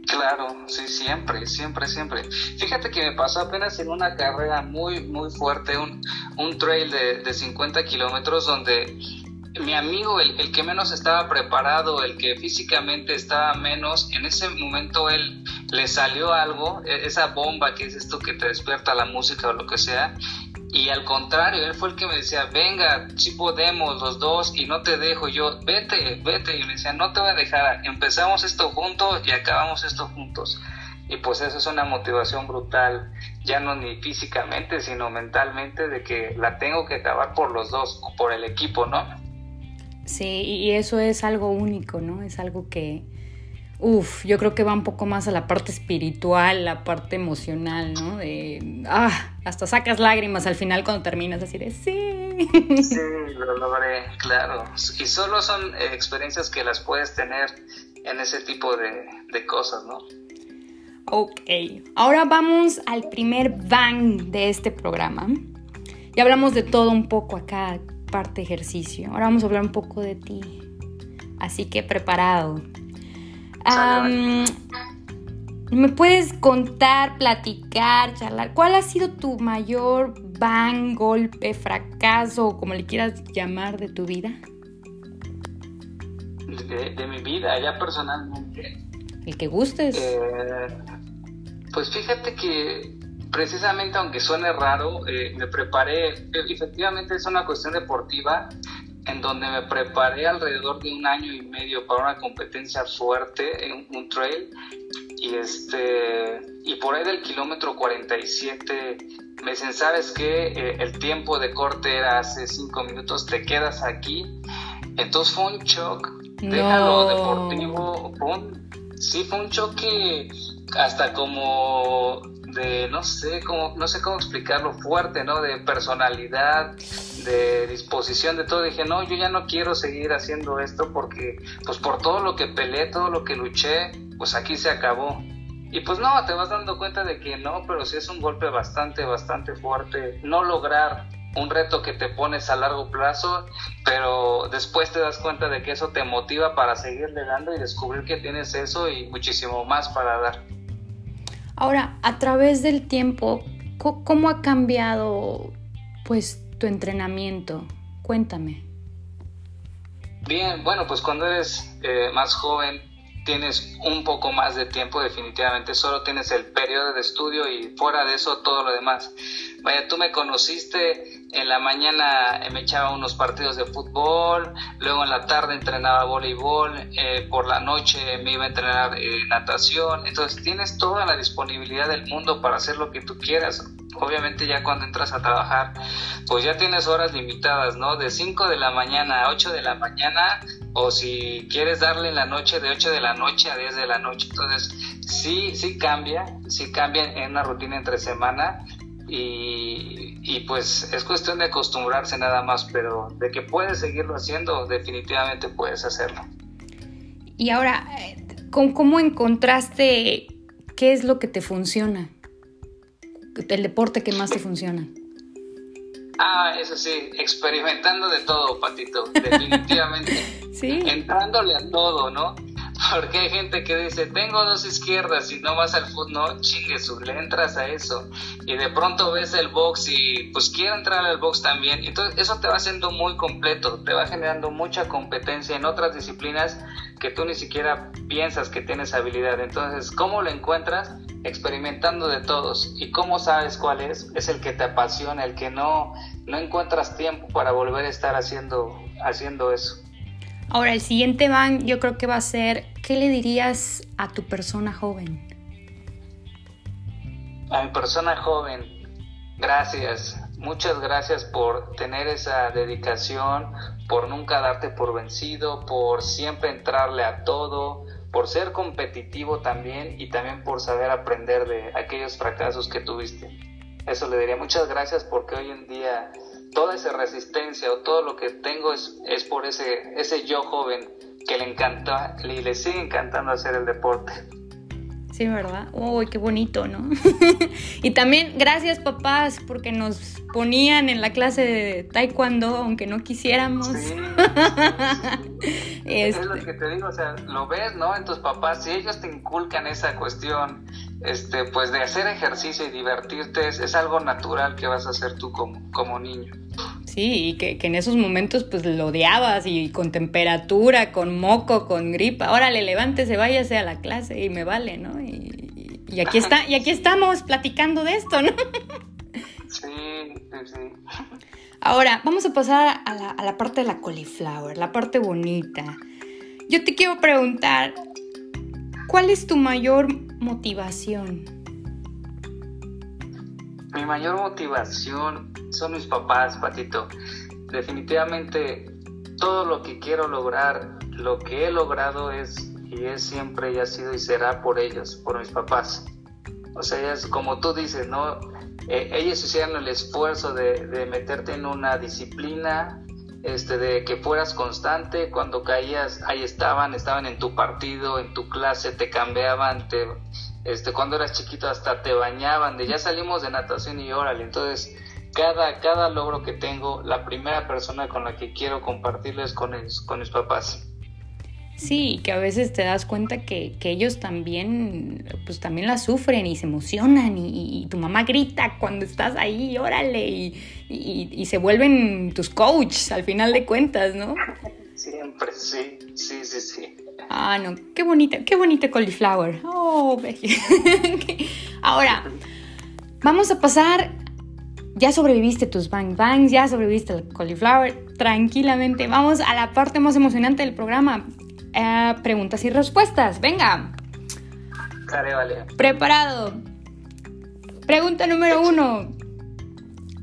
Claro, 0.06 0.56
sí, 0.66 0.86
siempre, 0.88 1.46
siempre, 1.46 1.86
siempre. 1.86 2.24
Fíjate 2.58 2.90
que 2.90 3.02
me 3.02 3.12
pasó 3.12 3.40
apenas 3.40 3.78
en 3.78 3.88
una 3.88 4.14
carrera 4.16 4.62
muy, 4.62 5.00
muy 5.04 5.30
fuerte, 5.30 5.78
un, 5.78 6.02
un 6.36 6.58
trail 6.58 6.90
de, 6.90 7.22
de 7.22 7.32
50 7.32 7.84
kilómetros 7.84 8.46
donde 8.46 8.98
mi 9.60 9.74
amigo, 9.74 10.20
el, 10.20 10.38
el, 10.40 10.52
que 10.52 10.62
menos 10.62 10.92
estaba 10.92 11.28
preparado, 11.28 12.02
el 12.02 12.16
que 12.16 12.36
físicamente 12.36 13.14
estaba 13.14 13.54
menos, 13.54 14.10
en 14.12 14.24
ese 14.24 14.48
momento 14.48 15.08
él 15.10 15.44
le 15.70 15.86
salió 15.88 16.32
algo, 16.32 16.82
e, 16.84 17.06
esa 17.06 17.28
bomba 17.28 17.74
que 17.74 17.84
es 17.84 17.94
esto 17.94 18.18
que 18.18 18.34
te 18.34 18.48
despierta 18.48 18.94
la 18.94 19.04
música 19.04 19.48
o 19.48 19.52
lo 19.52 19.66
que 19.66 19.78
sea, 19.78 20.14
y 20.72 20.88
al 20.88 21.04
contrario, 21.04 21.66
él 21.66 21.74
fue 21.74 21.90
el 21.90 21.96
que 21.96 22.06
me 22.06 22.16
decía, 22.16 22.46
venga, 22.46 23.06
si 23.16 23.32
podemos 23.32 24.00
los 24.00 24.18
dos 24.18 24.54
y 24.54 24.64
no 24.64 24.80
te 24.80 24.96
dejo. 24.96 25.28
Yo, 25.28 25.60
vete, 25.64 26.18
vete. 26.24 26.56
Y 26.56 26.64
me 26.64 26.72
decía, 26.72 26.94
no 26.94 27.12
te 27.12 27.20
voy 27.20 27.28
a 27.28 27.34
dejar. 27.34 27.84
Empezamos 27.84 28.42
esto 28.42 28.70
juntos 28.70 29.20
y 29.26 29.32
acabamos 29.32 29.84
esto 29.84 30.08
juntos. 30.08 30.58
Y 31.08 31.18
pues 31.18 31.42
eso 31.42 31.58
es 31.58 31.66
una 31.66 31.84
motivación 31.84 32.48
brutal, 32.48 33.12
ya 33.44 33.60
no 33.60 33.74
ni 33.74 33.96
físicamente, 33.96 34.80
sino 34.80 35.10
mentalmente, 35.10 35.88
de 35.88 36.02
que 36.02 36.34
la 36.38 36.56
tengo 36.56 36.86
que 36.86 36.94
acabar 36.94 37.34
por 37.34 37.50
los 37.50 37.70
dos, 37.70 38.00
o 38.02 38.16
por 38.16 38.32
el 38.32 38.44
equipo, 38.44 38.86
¿no? 38.86 39.21
Sí, 40.12 40.42
y 40.42 40.72
eso 40.72 40.98
es 40.98 41.24
algo 41.24 41.50
único, 41.50 42.00
¿no? 42.00 42.22
Es 42.22 42.38
algo 42.38 42.68
que, 42.68 43.04
Uf, 43.84 44.24
yo 44.24 44.38
creo 44.38 44.54
que 44.54 44.62
va 44.62 44.72
un 44.72 44.84
poco 44.84 45.06
más 45.06 45.26
a 45.26 45.32
la 45.32 45.48
parte 45.48 45.72
espiritual, 45.72 46.64
la 46.64 46.84
parte 46.84 47.16
emocional, 47.16 47.94
¿no? 47.94 48.16
De, 48.16 48.84
ah, 48.86 49.34
hasta 49.44 49.66
sacas 49.66 49.98
lágrimas 49.98 50.46
al 50.46 50.54
final 50.54 50.84
cuando 50.84 51.02
terminas 51.02 51.42
así 51.42 51.58
de, 51.58 51.72
sí. 51.72 52.80
Sí, 52.80 53.00
lo 53.36 53.56
logré, 53.56 54.04
claro. 54.18 54.66
Y 55.00 55.06
solo 55.06 55.42
son 55.42 55.74
experiencias 55.92 56.48
que 56.48 56.62
las 56.62 56.78
puedes 56.78 57.16
tener 57.16 57.50
en 58.04 58.20
ese 58.20 58.42
tipo 58.42 58.76
de, 58.76 59.04
de 59.32 59.46
cosas, 59.46 59.82
¿no? 59.84 59.98
Ok, 61.06 61.40
ahora 61.96 62.24
vamos 62.24 62.80
al 62.86 63.08
primer 63.08 63.50
bang 63.50 64.30
de 64.30 64.48
este 64.48 64.70
programa. 64.70 65.26
Ya 66.14 66.22
hablamos 66.22 66.54
de 66.54 66.62
todo 66.62 66.90
un 66.90 67.08
poco 67.08 67.36
acá, 67.36 67.80
parte 68.12 68.42
ejercicio. 68.42 69.08
Ahora 69.10 69.24
vamos 69.24 69.42
a 69.42 69.46
hablar 69.46 69.62
un 69.62 69.72
poco 69.72 70.00
de 70.00 70.14
ti. 70.14 70.40
Así 71.40 71.64
que 71.64 71.82
preparado. 71.82 72.62
¿Me 75.72 75.88
puedes 75.88 76.34
contar, 76.34 77.18
platicar, 77.18 78.14
charlar? 78.14 78.54
¿Cuál 78.54 78.76
ha 78.76 78.82
sido 78.82 79.10
tu 79.10 79.38
mayor 79.40 80.14
bang, 80.38 80.94
golpe, 80.94 81.54
fracaso, 81.54 82.58
como 82.58 82.74
le 82.74 82.84
quieras 82.84 83.24
llamar, 83.32 83.78
de 83.78 83.88
tu 83.88 84.04
vida? 84.04 84.30
De, 86.46 87.06
mi 87.06 87.22
vida, 87.22 87.58
ya 87.58 87.78
personalmente. 87.78 88.86
El 89.24 89.36
que 89.36 89.46
gustes. 89.46 89.96
Eh, 89.98 90.68
pues 91.72 91.90
fíjate 91.90 92.34
que 92.34 93.01
precisamente, 93.32 93.98
aunque 93.98 94.20
suene 94.20 94.52
raro, 94.52 95.06
eh, 95.08 95.34
me 95.36 95.48
preparé, 95.48 96.28
efectivamente 96.48 97.16
es 97.16 97.26
una 97.26 97.44
cuestión 97.44 97.72
deportiva, 97.72 98.48
en 99.06 99.20
donde 99.20 99.48
me 99.48 99.62
preparé 99.62 100.26
alrededor 100.26 100.80
de 100.80 100.92
un 100.92 101.06
año 101.06 101.32
y 101.32 101.42
medio 101.42 101.86
para 101.86 102.02
una 102.02 102.18
competencia 102.18 102.84
fuerte 102.84 103.66
en 103.66 103.86
un 103.90 104.08
trail 104.08 104.48
y 105.16 105.34
este 105.34 106.40
y 106.64 106.76
por 106.76 106.94
ahí 106.94 107.04
del 107.04 107.20
kilómetro 107.22 107.74
47 107.74 108.98
me 109.42 109.50
dicen 109.50 109.72
sabes 109.72 110.12
que 110.12 110.48
eh, 110.48 110.76
el 110.78 110.98
tiempo 111.00 111.40
de 111.40 111.52
corte 111.52 111.96
era 111.96 112.20
hace 112.20 112.46
5 112.46 112.84
minutos 112.84 113.26
te 113.26 113.42
quedas 113.42 113.82
aquí 113.82 114.24
entonces 114.96 115.34
fue 115.34 115.52
un 115.52 115.58
shock 115.64 116.08
déjalo 116.40 117.08
deportivo 117.08 118.14
sí 118.96 119.24
fue 119.24 119.40
un 119.40 119.50
choque 119.50 120.28
hasta 120.76 121.12
como 121.12 122.22
de 122.52 122.88
no 122.88 123.02
sé 123.02 123.40
cómo 123.40 123.74
no 123.76 123.88
sé 123.88 124.00
cómo 124.00 124.16
explicarlo 124.16 124.72
fuerte 124.74 125.24
no 125.24 125.40
de 125.40 125.58
personalidad 125.58 126.74
de 127.24 127.66
disposición 127.66 128.36
de 128.36 128.44
todo. 128.44 128.62
Dije 128.62 128.84
no 128.84 129.02
yo 129.02 129.16
ya 129.16 129.28
no 129.28 129.46
quiero 129.46 129.74
seguir 129.74 130.12
haciendo 130.12 130.58
esto 130.58 130.92
porque 130.92 131.36
pues 131.64 131.78
por 131.78 131.98
todo 131.98 132.20
lo 132.20 132.36
que 132.36 132.48
peleé 132.48 132.86
todo 132.86 133.10
lo 133.10 133.24
que 133.24 133.36
luché 133.36 133.92
pues 134.18 134.34
aquí 134.34 134.56
se 134.56 134.70
acabó. 134.70 135.22
Y 135.74 135.80
pues 135.80 135.98
no 135.98 136.10
te 136.26 136.34
vas 136.34 136.50
dando 136.50 136.76
cuenta 136.76 137.02
de 137.02 137.18
que 137.18 137.38
no 137.38 137.64
pero 137.66 137.84
sí 137.86 137.96
es 137.96 138.08
un 138.08 138.20
golpe 138.20 138.50
bastante 138.50 139.04
bastante 139.04 139.54
fuerte 139.56 140.20
no 140.22 140.44
lograr 140.44 141.08
un 141.36 141.50
reto 141.50 141.82
que 141.82 141.94
te 141.94 142.08
pones 142.10 142.50
a 142.50 142.56
largo 142.56 142.90
plazo, 142.90 143.46
pero 143.84 144.48
después 144.50 144.92
te 144.92 145.00
das 145.00 145.18
cuenta 145.18 145.48
de 145.48 145.62
que 145.62 145.72
eso 145.72 145.88
te 145.88 146.04
motiva 146.04 146.54
para 146.54 146.76
seguirle 146.76 147.24
dando 147.24 147.54
y 147.54 147.58
descubrir 147.58 148.04
que 148.04 148.18
tienes 148.18 148.54
eso 148.54 148.88
y 148.88 149.06
muchísimo 149.06 149.64
más 149.64 149.88
para 149.88 150.18
dar. 150.18 150.42
Ahora, 151.56 151.98
a 152.02 152.18
través 152.18 152.62
del 152.62 152.88
tiempo, 152.88 153.44
¿cómo 153.78 154.28
ha 154.28 154.42
cambiado 154.42 155.52
pues 156.04 156.42
tu 156.58 156.66
entrenamiento? 156.66 157.66
Cuéntame. 158.02 158.64
Bien, 160.26 160.62
bueno, 160.62 160.86
pues 160.86 161.00
cuando 161.00 161.26
eres 161.26 161.78
eh, 161.82 162.10
más 162.14 162.34
joven 162.34 162.80
tienes 163.24 163.76
un 163.84 164.04
poco 164.04 164.32
más 164.32 164.54
de 164.54 164.66
tiempo 164.66 165.00
definitivamente, 165.00 165.74
solo 165.74 166.02
tienes 166.02 166.30
el 166.30 166.46
periodo 166.46 166.92
de 166.92 167.00
estudio 167.00 167.48
y 167.48 167.74
fuera 167.76 168.04
de 168.04 168.14
eso 168.14 168.38
todo 168.38 168.64
lo 168.64 168.72
demás. 168.72 169.12
Vaya, 169.62 169.86
tú 169.88 169.96
me 169.96 170.10
conociste, 170.10 171.24
en 171.32 171.48
la 171.48 171.58
mañana 171.58 172.40
me 172.52 172.60
echaba 172.60 172.92
unos 172.92 173.14
partidos 173.14 173.56
de 173.56 173.64
fútbol, 173.64 174.52
luego 174.78 175.04
en 175.04 175.10
la 175.10 175.26
tarde 175.26 175.54
entrenaba 175.54 176.04
voleibol, 176.04 176.72
eh, 176.96 177.26
por 177.30 177.46
la 177.46 177.60
noche 177.60 178.18
me 178.18 178.32
iba 178.32 178.44
a 178.44 178.48
entrenar 178.48 178.98
eh, 178.98 179.24
natación, 179.28 180.06
entonces 180.06 180.42
tienes 180.42 180.78
toda 180.78 181.06
la 181.06 181.16
disponibilidad 181.16 181.88
del 181.88 182.06
mundo 182.06 182.40
para 182.40 182.56
hacer 182.56 182.76
lo 182.76 182.90
que 182.90 183.02
tú 183.02 183.16
quieras. 183.18 183.64
Obviamente 183.94 184.46
ya 184.46 184.62
cuando 184.62 184.84
entras 184.84 185.12
a 185.12 185.20
trabajar, 185.20 185.74
pues 186.26 186.44
ya 186.44 186.56
tienes 186.56 186.86
horas 186.86 187.12
limitadas, 187.12 187.76
¿no? 187.76 187.96
De 187.96 188.10
5 188.10 188.48
de 188.48 188.56
la 188.56 188.70
mañana 188.70 189.24
a 189.24 189.30
8 189.30 189.52
de 189.52 189.62
la 189.62 189.74
mañana, 189.74 190.40
o 190.72 190.90
si 190.90 191.46
quieres 191.50 191.80
darle 191.80 192.08
en 192.08 192.14
la 192.14 192.26
noche, 192.26 192.60
de 192.60 192.70
8 192.70 192.90
de 192.90 193.00
la 193.00 193.14
noche 193.14 193.50
a 193.50 193.56
10 193.56 193.76
de 193.76 193.86
la 193.86 193.98
noche. 193.98 194.28
Entonces, 194.30 194.74
sí, 195.06 195.54
sí 195.54 195.78
cambia, 195.78 196.24
sí 196.48 196.72
cambia 196.72 197.04
en 197.04 197.32
una 197.32 197.42
rutina 197.42 197.76
entre 197.76 197.98
semana, 197.98 198.64
y, 199.14 200.40
pues 200.46 200.90
es 200.92 201.04
cuestión 201.04 201.38
de 201.38 201.46
acostumbrarse 201.46 202.16
nada 202.16 202.42
más, 202.42 202.64
pero 202.72 203.08
de 203.18 203.30
que 203.30 203.42
puedes 203.42 203.80
seguirlo 203.80 204.14
haciendo, 204.14 204.66
definitivamente 204.66 205.48
puedes 205.48 205.84
hacerlo. 205.84 206.22
Y 207.36 207.50
ahora, 207.50 207.86
eh, 207.98 208.24
¿cómo 208.50 209.00
encontraste 209.00 210.28
qué 210.76 210.92
es 210.92 211.04
lo 211.04 211.18
que 211.18 211.28
te 211.28 211.42
funciona? 211.42 212.08
El 213.48 213.62
deporte 213.62 214.02
que 214.02 214.12
más 214.12 214.30
te 214.30 214.38
funciona. 214.38 214.86
Ah, 216.18 216.54
eso 216.60 216.76
sí, 216.76 217.10
experimentando 217.18 218.08
de 218.08 218.20
todo, 218.20 218.60
Patito, 218.60 219.04
definitivamente. 219.12 220.12
sí. 220.52 220.80
Entrándole 220.84 221.56
a 221.56 221.70
todo, 221.70 222.10
¿no? 222.10 222.34
Porque 222.90 223.18
hay 223.18 223.30
gente 223.30 223.64
que 223.64 223.76
dice, 223.76 224.06
tengo 224.06 224.44
dos 224.44 224.64
izquierdas 224.64 225.30
y 225.30 225.40
no 225.40 225.54
vas 225.56 225.74
al 225.74 225.86
fútbol, 225.86 226.12
no 226.12 226.40
chingues, 226.40 226.88
le 226.88 227.18
entras 227.18 227.56
a 227.56 227.68
eso. 227.68 228.08
Y 228.46 228.56
de 228.56 228.70
pronto 228.70 229.12
ves 229.12 229.34
el 229.34 229.48
box 229.48 229.88
y 229.88 230.30
pues 230.32 230.50
quiero 230.50 230.74
entrar 230.74 231.04
al 231.04 231.18
box 231.18 231.42
también. 231.42 231.84
Entonces 231.84 232.20
eso 232.20 232.40
te 232.40 232.48
va 232.48 232.56
haciendo 232.56 232.90
muy 232.90 233.16
completo, 233.16 233.82
te 233.84 233.92
va 233.92 234.06
generando 234.06 234.50
mucha 234.50 234.88
competencia 234.88 235.56
en 235.56 235.64
otras 235.64 235.94
disciplinas 235.94 236.58
que 236.98 237.10
tú 237.10 237.24
ni 237.24 237.34
siquiera 237.34 237.90
piensas 238.08 238.48
que 238.48 238.62
tienes 238.62 238.94
habilidad. 238.94 239.40
Entonces, 239.40 239.90
¿cómo 239.90 240.22
lo 240.22 240.30
encuentras? 240.30 240.94
Experimentando 241.24 242.08
de 242.08 242.20
todos. 242.20 242.74
¿Y 242.76 242.90
cómo 242.90 243.18
sabes 243.18 243.58
cuál 243.58 243.80
es? 243.80 244.10
Es 244.14 244.28
el 244.28 244.40
que 244.40 244.52
te 244.52 244.64
apasiona, 244.64 245.24
el 245.24 245.34
que 245.34 245.50
no, 245.50 245.94
no 246.26 246.38
encuentras 246.38 246.96
tiempo 246.96 247.28
para 247.28 247.52
volver 247.52 247.84
a 247.84 247.88
estar 247.88 248.14
haciendo, 248.16 248.74
haciendo 249.04 249.52
eso. 249.52 249.82
Ahora, 250.54 250.74
el 250.74 250.82
siguiente 250.82 251.30
van 251.30 251.66
yo 251.66 251.80
creo 251.80 251.96
que 251.96 252.06
va 252.06 252.16
a 252.16 252.20
ser, 252.20 252.66
¿qué 252.86 252.94
le 252.98 253.08
dirías 253.08 253.88
a 253.96 254.08
tu 254.08 254.22
persona 254.24 254.70
joven? 254.70 255.26
A 257.50 257.62
mi 257.62 257.70
persona 257.70 258.18
joven, 258.18 258.62
gracias. 259.38 260.22
Muchas 260.36 260.78
gracias 260.78 261.24
por 261.24 261.74
tener 261.76 262.06
esa 262.06 262.50
dedicación, 262.50 263.50
por 263.88 264.10
nunca 264.10 264.42
darte 264.42 264.68
por 264.68 264.92
vencido, 264.92 265.64
por 265.64 266.02
siempre 266.02 266.50
entrarle 266.50 267.02
a 267.02 267.24
todo, 267.24 267.86
por 268.12 268.28
ser 268.28 268.52
competitivo 268.52 269.40
también 269.40 269.98
y 269.98 270.10
también 270.10 270.44
por 270.44 270.60
saber 270.60 270.90
aprender 270.90 271.48
de 271.48 271.72
aquellos 271.74 272.18
fracasos 272.18 272.68
que 272.68 272.80
tuviste. 272.80 273.51
Eso 273.86 274.08
le 274.08 274.18
diría 274.18 274.36
muchas 274.36 274.68
gracias 274.68 275.04
porque 275.04 275.34
hoy 275.34 275.50
en 275.50 275.66
día 275.66 276.12
toda 276.54 276.74
esa 276.74 276.92
resistencia 276.92 277.72
o 277.72 277.78
todo 277.78 278.02
lo 278.02 278.16
que 278.16 278.30
tengo 278.30 278.72
es, 278.72 279.00
es 279.08 279.24
por 279.24 279.44
ese, 279.46 279.94
ese 279.96 280.24
yo 280.24 280.42
joven 280.42 280.88
que 281.26 281.38
le 281.38 281.50
encanta 281.50 282.16
y 282.22 282.40
le 282.40 282.54
sigue 282.54 282.80
encantando 282.80 283.32
hacer 283.32 283.54
el 283.54 283.66
deporte. 283.66 284.12
Sí, 285.12 285.28
¿verdad? 285.28 285.68
Uy, 285.72 286.06
qué 286.06 286.16
bonito, 286.16 286.66
¿no? 286.66 286.88
y 287.82 287.90
también 287.90 288.38
gracias 288.38 288.78
papás 288.78 289.40
porque 289.46 289.70
nos 289.70 290.22
ponían 290.32 290.88
en 290.88 291.02
la 291.02 291.12
clase 291.12 291.42
de 291.44 291.84
taekwondo 291.84 292.56
aunque 292.56 292.86
no 292.86 293.00
quisiéramos. 293.00 293.68
Sí. 293.68 293.94
Es 295.84 296.24
lo 296.24 296.34
este. 296.34 296.46
que 296.46 296.54
te 296.54 296.68
digo, 296.68 296.88
o 296.88 296.92
sea, 296.92 297.14
lo 297.26 297.48
ves, 297.48 297.74
¿no? 297.74 297.94
En 297.96 298.04
tus 298.04 298.20
papás, 298.20 298.62
si 298.62 298.70
ellos 298.70 299.00
te 299.00 299.08
inculcan 299.08 299.66
esa 299.66 299.96
cuestión, 299.96 300.64
este, 301.04 301.44
pues 301.44 301.72
de 301.72 301.82
hacer 301.82 302.06
ejercicio 302.06 302.66
y 302.66 302.70
divertirte, 302.70 303.48
es, 303.48 303.58
es 303.60 303.74
algo 303.74 304.00
natural 304.00 304.54
que 304.56 304.66
vas 304.66 304.86
a 304.86 304.90
hacer 304.90 305.16
tú 305.16 305.32
como, 305.32 305.60
como 305.72 305.98
niño. 305.98 306.32
Sí, 306.86 307.28
y 307.28 307.36
que, 307.38 307.58
en 307.60 307.74
esos 307.74 307.96
momentos 307.96 308.44
pues 308.44 308.64
lo 308.64 308.86
odiabas 308.86 309.46
y 309.46 309.70
con 309.70 309.92
temperatura, 309.92 310.92
con 310.92 311.18
moco, 311.18 311.66
con 311.66 311.92
gripa. 311.92 312.32
Órale, 312.32 312.62
levántese, 312.62 313.16
váyase 313.16 313.56
a 313.56 313.62
la 313.62 313.80
clase 313.80 314.22
y 314.22 314.28
me 314.28 314.44
vale, 314.44 314.78
¿no? 314.78 315.00
Y, 315.00 315.80
Y 315.88 316.00
aquí 316.00 316.18
está, 316.18 316.46
y 316.48 316.54
aquí 316.54 316.70
estamos 316.80 317.22
platicando 317.22 317.84
de 317.84 317.96
esto, 317.96 318.22
¿no? 318.22 318.32
Sí, 319.48 319.68
sí, 320.14 320.38
sí. 320.46 320.60
Ahora, 321.60 322.00
vamos 322.04 322.26
a 322.26 322.32
pasar 322.32 322.80
a 322.84 322.94
la, 322.94 323.10
a 323.10 323.24
la 323.24 323.36
parte 323.36 323.60
de 323.60 323.66
la 323.68 323.80
cauliflower, 323.80 324.56
la 324.58 324.72
parte 324.72 324.98
bonita. 324.98 325.76
Yo 326.48 326.64
te 326.64 326.74
quiero 326.74 326.98
preguntar, 327.00 327.72
¿cuál 328.92 329.08
es 329.08 329.26
tu 329.26 329.36
mayor 329.36 329.88
motivación? 330.20 331.24
Mi 333.74 333.86
mayor 333.86 334.16
motivación 334.16 335.32
son 335.50 335.72
mis 335.72 335.86
papás, 335.86 336.36
Patito. 336.36 336.88
Definitivamente 337.50 338.66
todo 339.16 339.46
lo 339.46 339.62
que 339.62 339.78
quiero 339.78 340.08
lograr, 340.08 340.78
lo 340.90 341.18
que 341.18 341.46
he 341.46 341.50
logrado 341.50 342.12
es 342.12 342.52
y 342.66 342.84
es 342.84 343.02
siempre 343.02 343.54
y 343.54 343.58
ha 343.60 343.66
sido 343.66 343.94
y 343.94 343.98
será 343.98 344.42
por 344.42 344.58
ellos, 344.58 344.96
por 344.96 345.18
mis 345.18 345.30
papás. 345.30 345.86
O 346.54 346.62
sea, 346.62 346.92
es 346.92 347.06
como 347.06 347.40
tú 347.40 347.54
dices, 347.54 347.88
¿no? 347.88 348.20
Eh, 348.68 348.90
ellos 348.92 349.24
hicieron 349.24 349.56
el 349.56 349.68
esfuerzo 349.68 350.34
de, 350.34 350.66
de, 350.66 350.84
meterte 350.84 351.32
en 351.32 351.46
una 351.46 351.78
disciplina, 351.78 352.84
este, 353.22 353.58
de 353.58 353.84
que 353.84 353.96
fueras 353.96 354.34
constante, 354.34 355.10
cuando 355.10 355.42
caías, 355.44 356.00
ahí 356.06 356.22
estaban, 356.22 356.74
estaban 356.74 357.06
en 357.06 357.18
tu 357.18 357.34
partido, 357.34 357.98
en 357.98 358.14
tu 358.14 358.28
clase, 358.28 358.72
te 358.72 358.90
cambiaban, 358.90 359.68
te, 359.68 359.86
este, 360.44 360.72
cuando 360.72 360.96
eras 360.96 361.12
chiquito 361.12 361.48
hasta 361.48 361.82
te 361.82 361.92
bañaban, 361.92 362.56
de 362.56 362.66
ya 362.66 362.78
salimos 362.78 363.22
de 363.22 363.30
natación 363.30 363.80
y 363.80 363.92
órale, 363.92 364.24
entonces 364.24 364.76
cada, 365.14 365.60
cada 365.60 365.88
logro 365.88 366.22
que 366.22 366.32
tengo, 366.32 366.82
la 366.82 367.04
primera 367.04 367.46
persona 367.46 367.88
con 367.88 368.04
la 368.04 368.16
que 368.16 368.32
quiero 368.32 368.60
compartirlo 368.60 369.22
es 369.22 369.34
con, 369.34 369.52
con 369.86 369.98
mis 369.98 370.10
papás. 370.10 370.71
Sí, 371.56 372.00
que 372.02 372.12
a 372.12 372.18
veces 372.18 372.52
te 372.52 372.62
das 372.62 372.86
cuenta 372.86 373.24
que, 373.24 373.54
que, 373.60 373.70
ellos 373.70 374.00
también, 374.00 375.04
pues 375.26 375.38
también 375.38 375.66
la 375.66 375.78
sufren 375.78 376.26
y 376.26 376.34
se 376.34 376.46
emocionan 376.46 377.16
y, 377.18 377.62
y 377.62 377.66
tu 377.66 377.76
mamá 377.76 378.02
grita 378.02 378.56
cuando 378.58 378.84
estás 378.84 379.14
ahí, 379.16 379.56
órale, 379.58 380.08
y, 380.08 380.34
y, 380.68 381.26
se 381.26 381.38
vuelven 381.38 382.12
tus 382.14 382.30
coaches 382.30 382.90
al 382.90 383.04
final 383.04 383.32
de 383.32 383.44
cuentas, 383.44 383.94
¿no? 383.94 384.14
Siempre, 384.74 385.32
sí, 385.32 385.78
sí, 385.94 386.24
sí, 386.24 386.40
sí. 386.40 386.76
Ah, 387.08 387.38
no, 387.38 387.54
qué 387.74 387.82
bonita, 387.82 388.24
qué 388.24 388.36
bonita 388.36 388.70
cauliflower. 388.70 389.40
Oh, 389.44 390.00
Ahora, 391.62 392.04
vamos 393.02 393.30
a 393.30 393.40
pasar. 393.40 393.92
Ya 394.74 394.90
sobreviviste 394.90 395.46
tus 395.46 395.68
bang 395.68 395.94
bangs, 395.94 396.32
ya 396.32 396.48
sobreviviste 396.48 396.94
el 396.94 397.08
cauliflower. 397.08 397.94
Tranquilamente, 397.98 398.86
vamos 398.88 399.20
a 399.20 399.34
la 399.34 399.52
parte 399.52 399.78
más 399.78 399.94
emocionante 399.94 400.42
del 400.42 400.54
programa. 400.54 401.06
Eh, 401.54 401.94
preguntas 402.02 402.44
y 402.44 402.50
respuestas. 402.50 403.20
Venga. 403.20 403.72
Vale, 404.90 405.14
vale. 405.14 405.44
Preparado. 405.56 406.32
Pregunta 407.66 408.06
número 408.06 408.42
uno. 408.42 408.88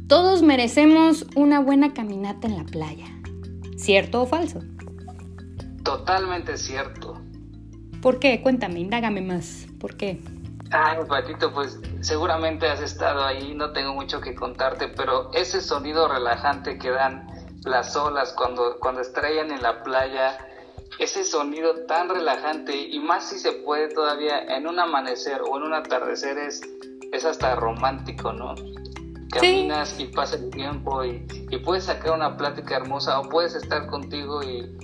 Todos 0.07 0.41
merecemos 0.41 1.27
una 1.35 1.59
buena 1.59 1.93
caminata 1.93 2.47
en 2.47 2.57
la 2.57 2.63
playa. 2.63 3.05
¿Cierto 3.77 4.23
o 4.23 4.25
falso? 4.25 4.59
Totalmente 5.83 6.57
cierto. 6.57 7.21
¿Por 8.01 8.19
qué? 8.19 8.41
Cuéntame, 8.41 8.79
indágame 8.79 9.21
más. 9.21 9.67
¿Por 9.79 9.97
qué? 9.97 10.19
Ay, 10.71 10.97
Patito, 11.07 11.51
pues 11.53 11.79
seguramente 12.01 12.67
has 12.67 12.81
estado 12.81 13.23
ahí, 13.25 13.53
no 13.55 13.71
tengo 13.71 13.93
mucho 13.93 14.21
que 14.21 14.35
contarte, 14.35 14.87
pero 14.87 15.31
ese 15.33 15.61
sonido 15.61 16.07
relajante 16.07 16.77
que 16.77 16.91
dan 16.91 17.27
las 17.65 17.95
olas 17.95 18.33
cuando, 18.33 18.77
cuando 18.79 19.01
estrellan 19.01 19.51
en 19.51 19.61
la 19.61 19.83
playa, 19.83 20.37
ese 20.99 21.23
sonido 21.23 21.85
tan 21.85 22.09
relajante 22.09 22.75
y 22.75 22.99
más 22.99 23.29
si 23.29 23.39
se 23.39 23.51
puede 23.51 23.87
todavía 23.89 24.39
en 24.55 24.67
un 24.67 24.79
amanecer 24.79 25.41
o 25.41 25.57
en 25.57 25.63
un 25.63 25.73
atardecer 25.73 26.37
es, 26.37 26.61
es 27.11 27.25
hasta 27.25 27.55
romántico, 27.55 28.33
¿no? 28.33 28.55
Caminas 29.31 29.99
y 29.99 30.05
pasa 30.05 30.37
el 30.37 30.49
tiempo 30.49 31.03
y, 31.05 31.25
y 31.49 31.57
puedes 31.59 31.85
sacar 31.85 32.13
una 32.13 32.35
plática 32.35 32.77
hermosa 32.77 33.19
o 33.19 33.29
puedes 33.29 33.55
estar 33.55 33.87
contigo 33.87 34.41
y 34.43 34.75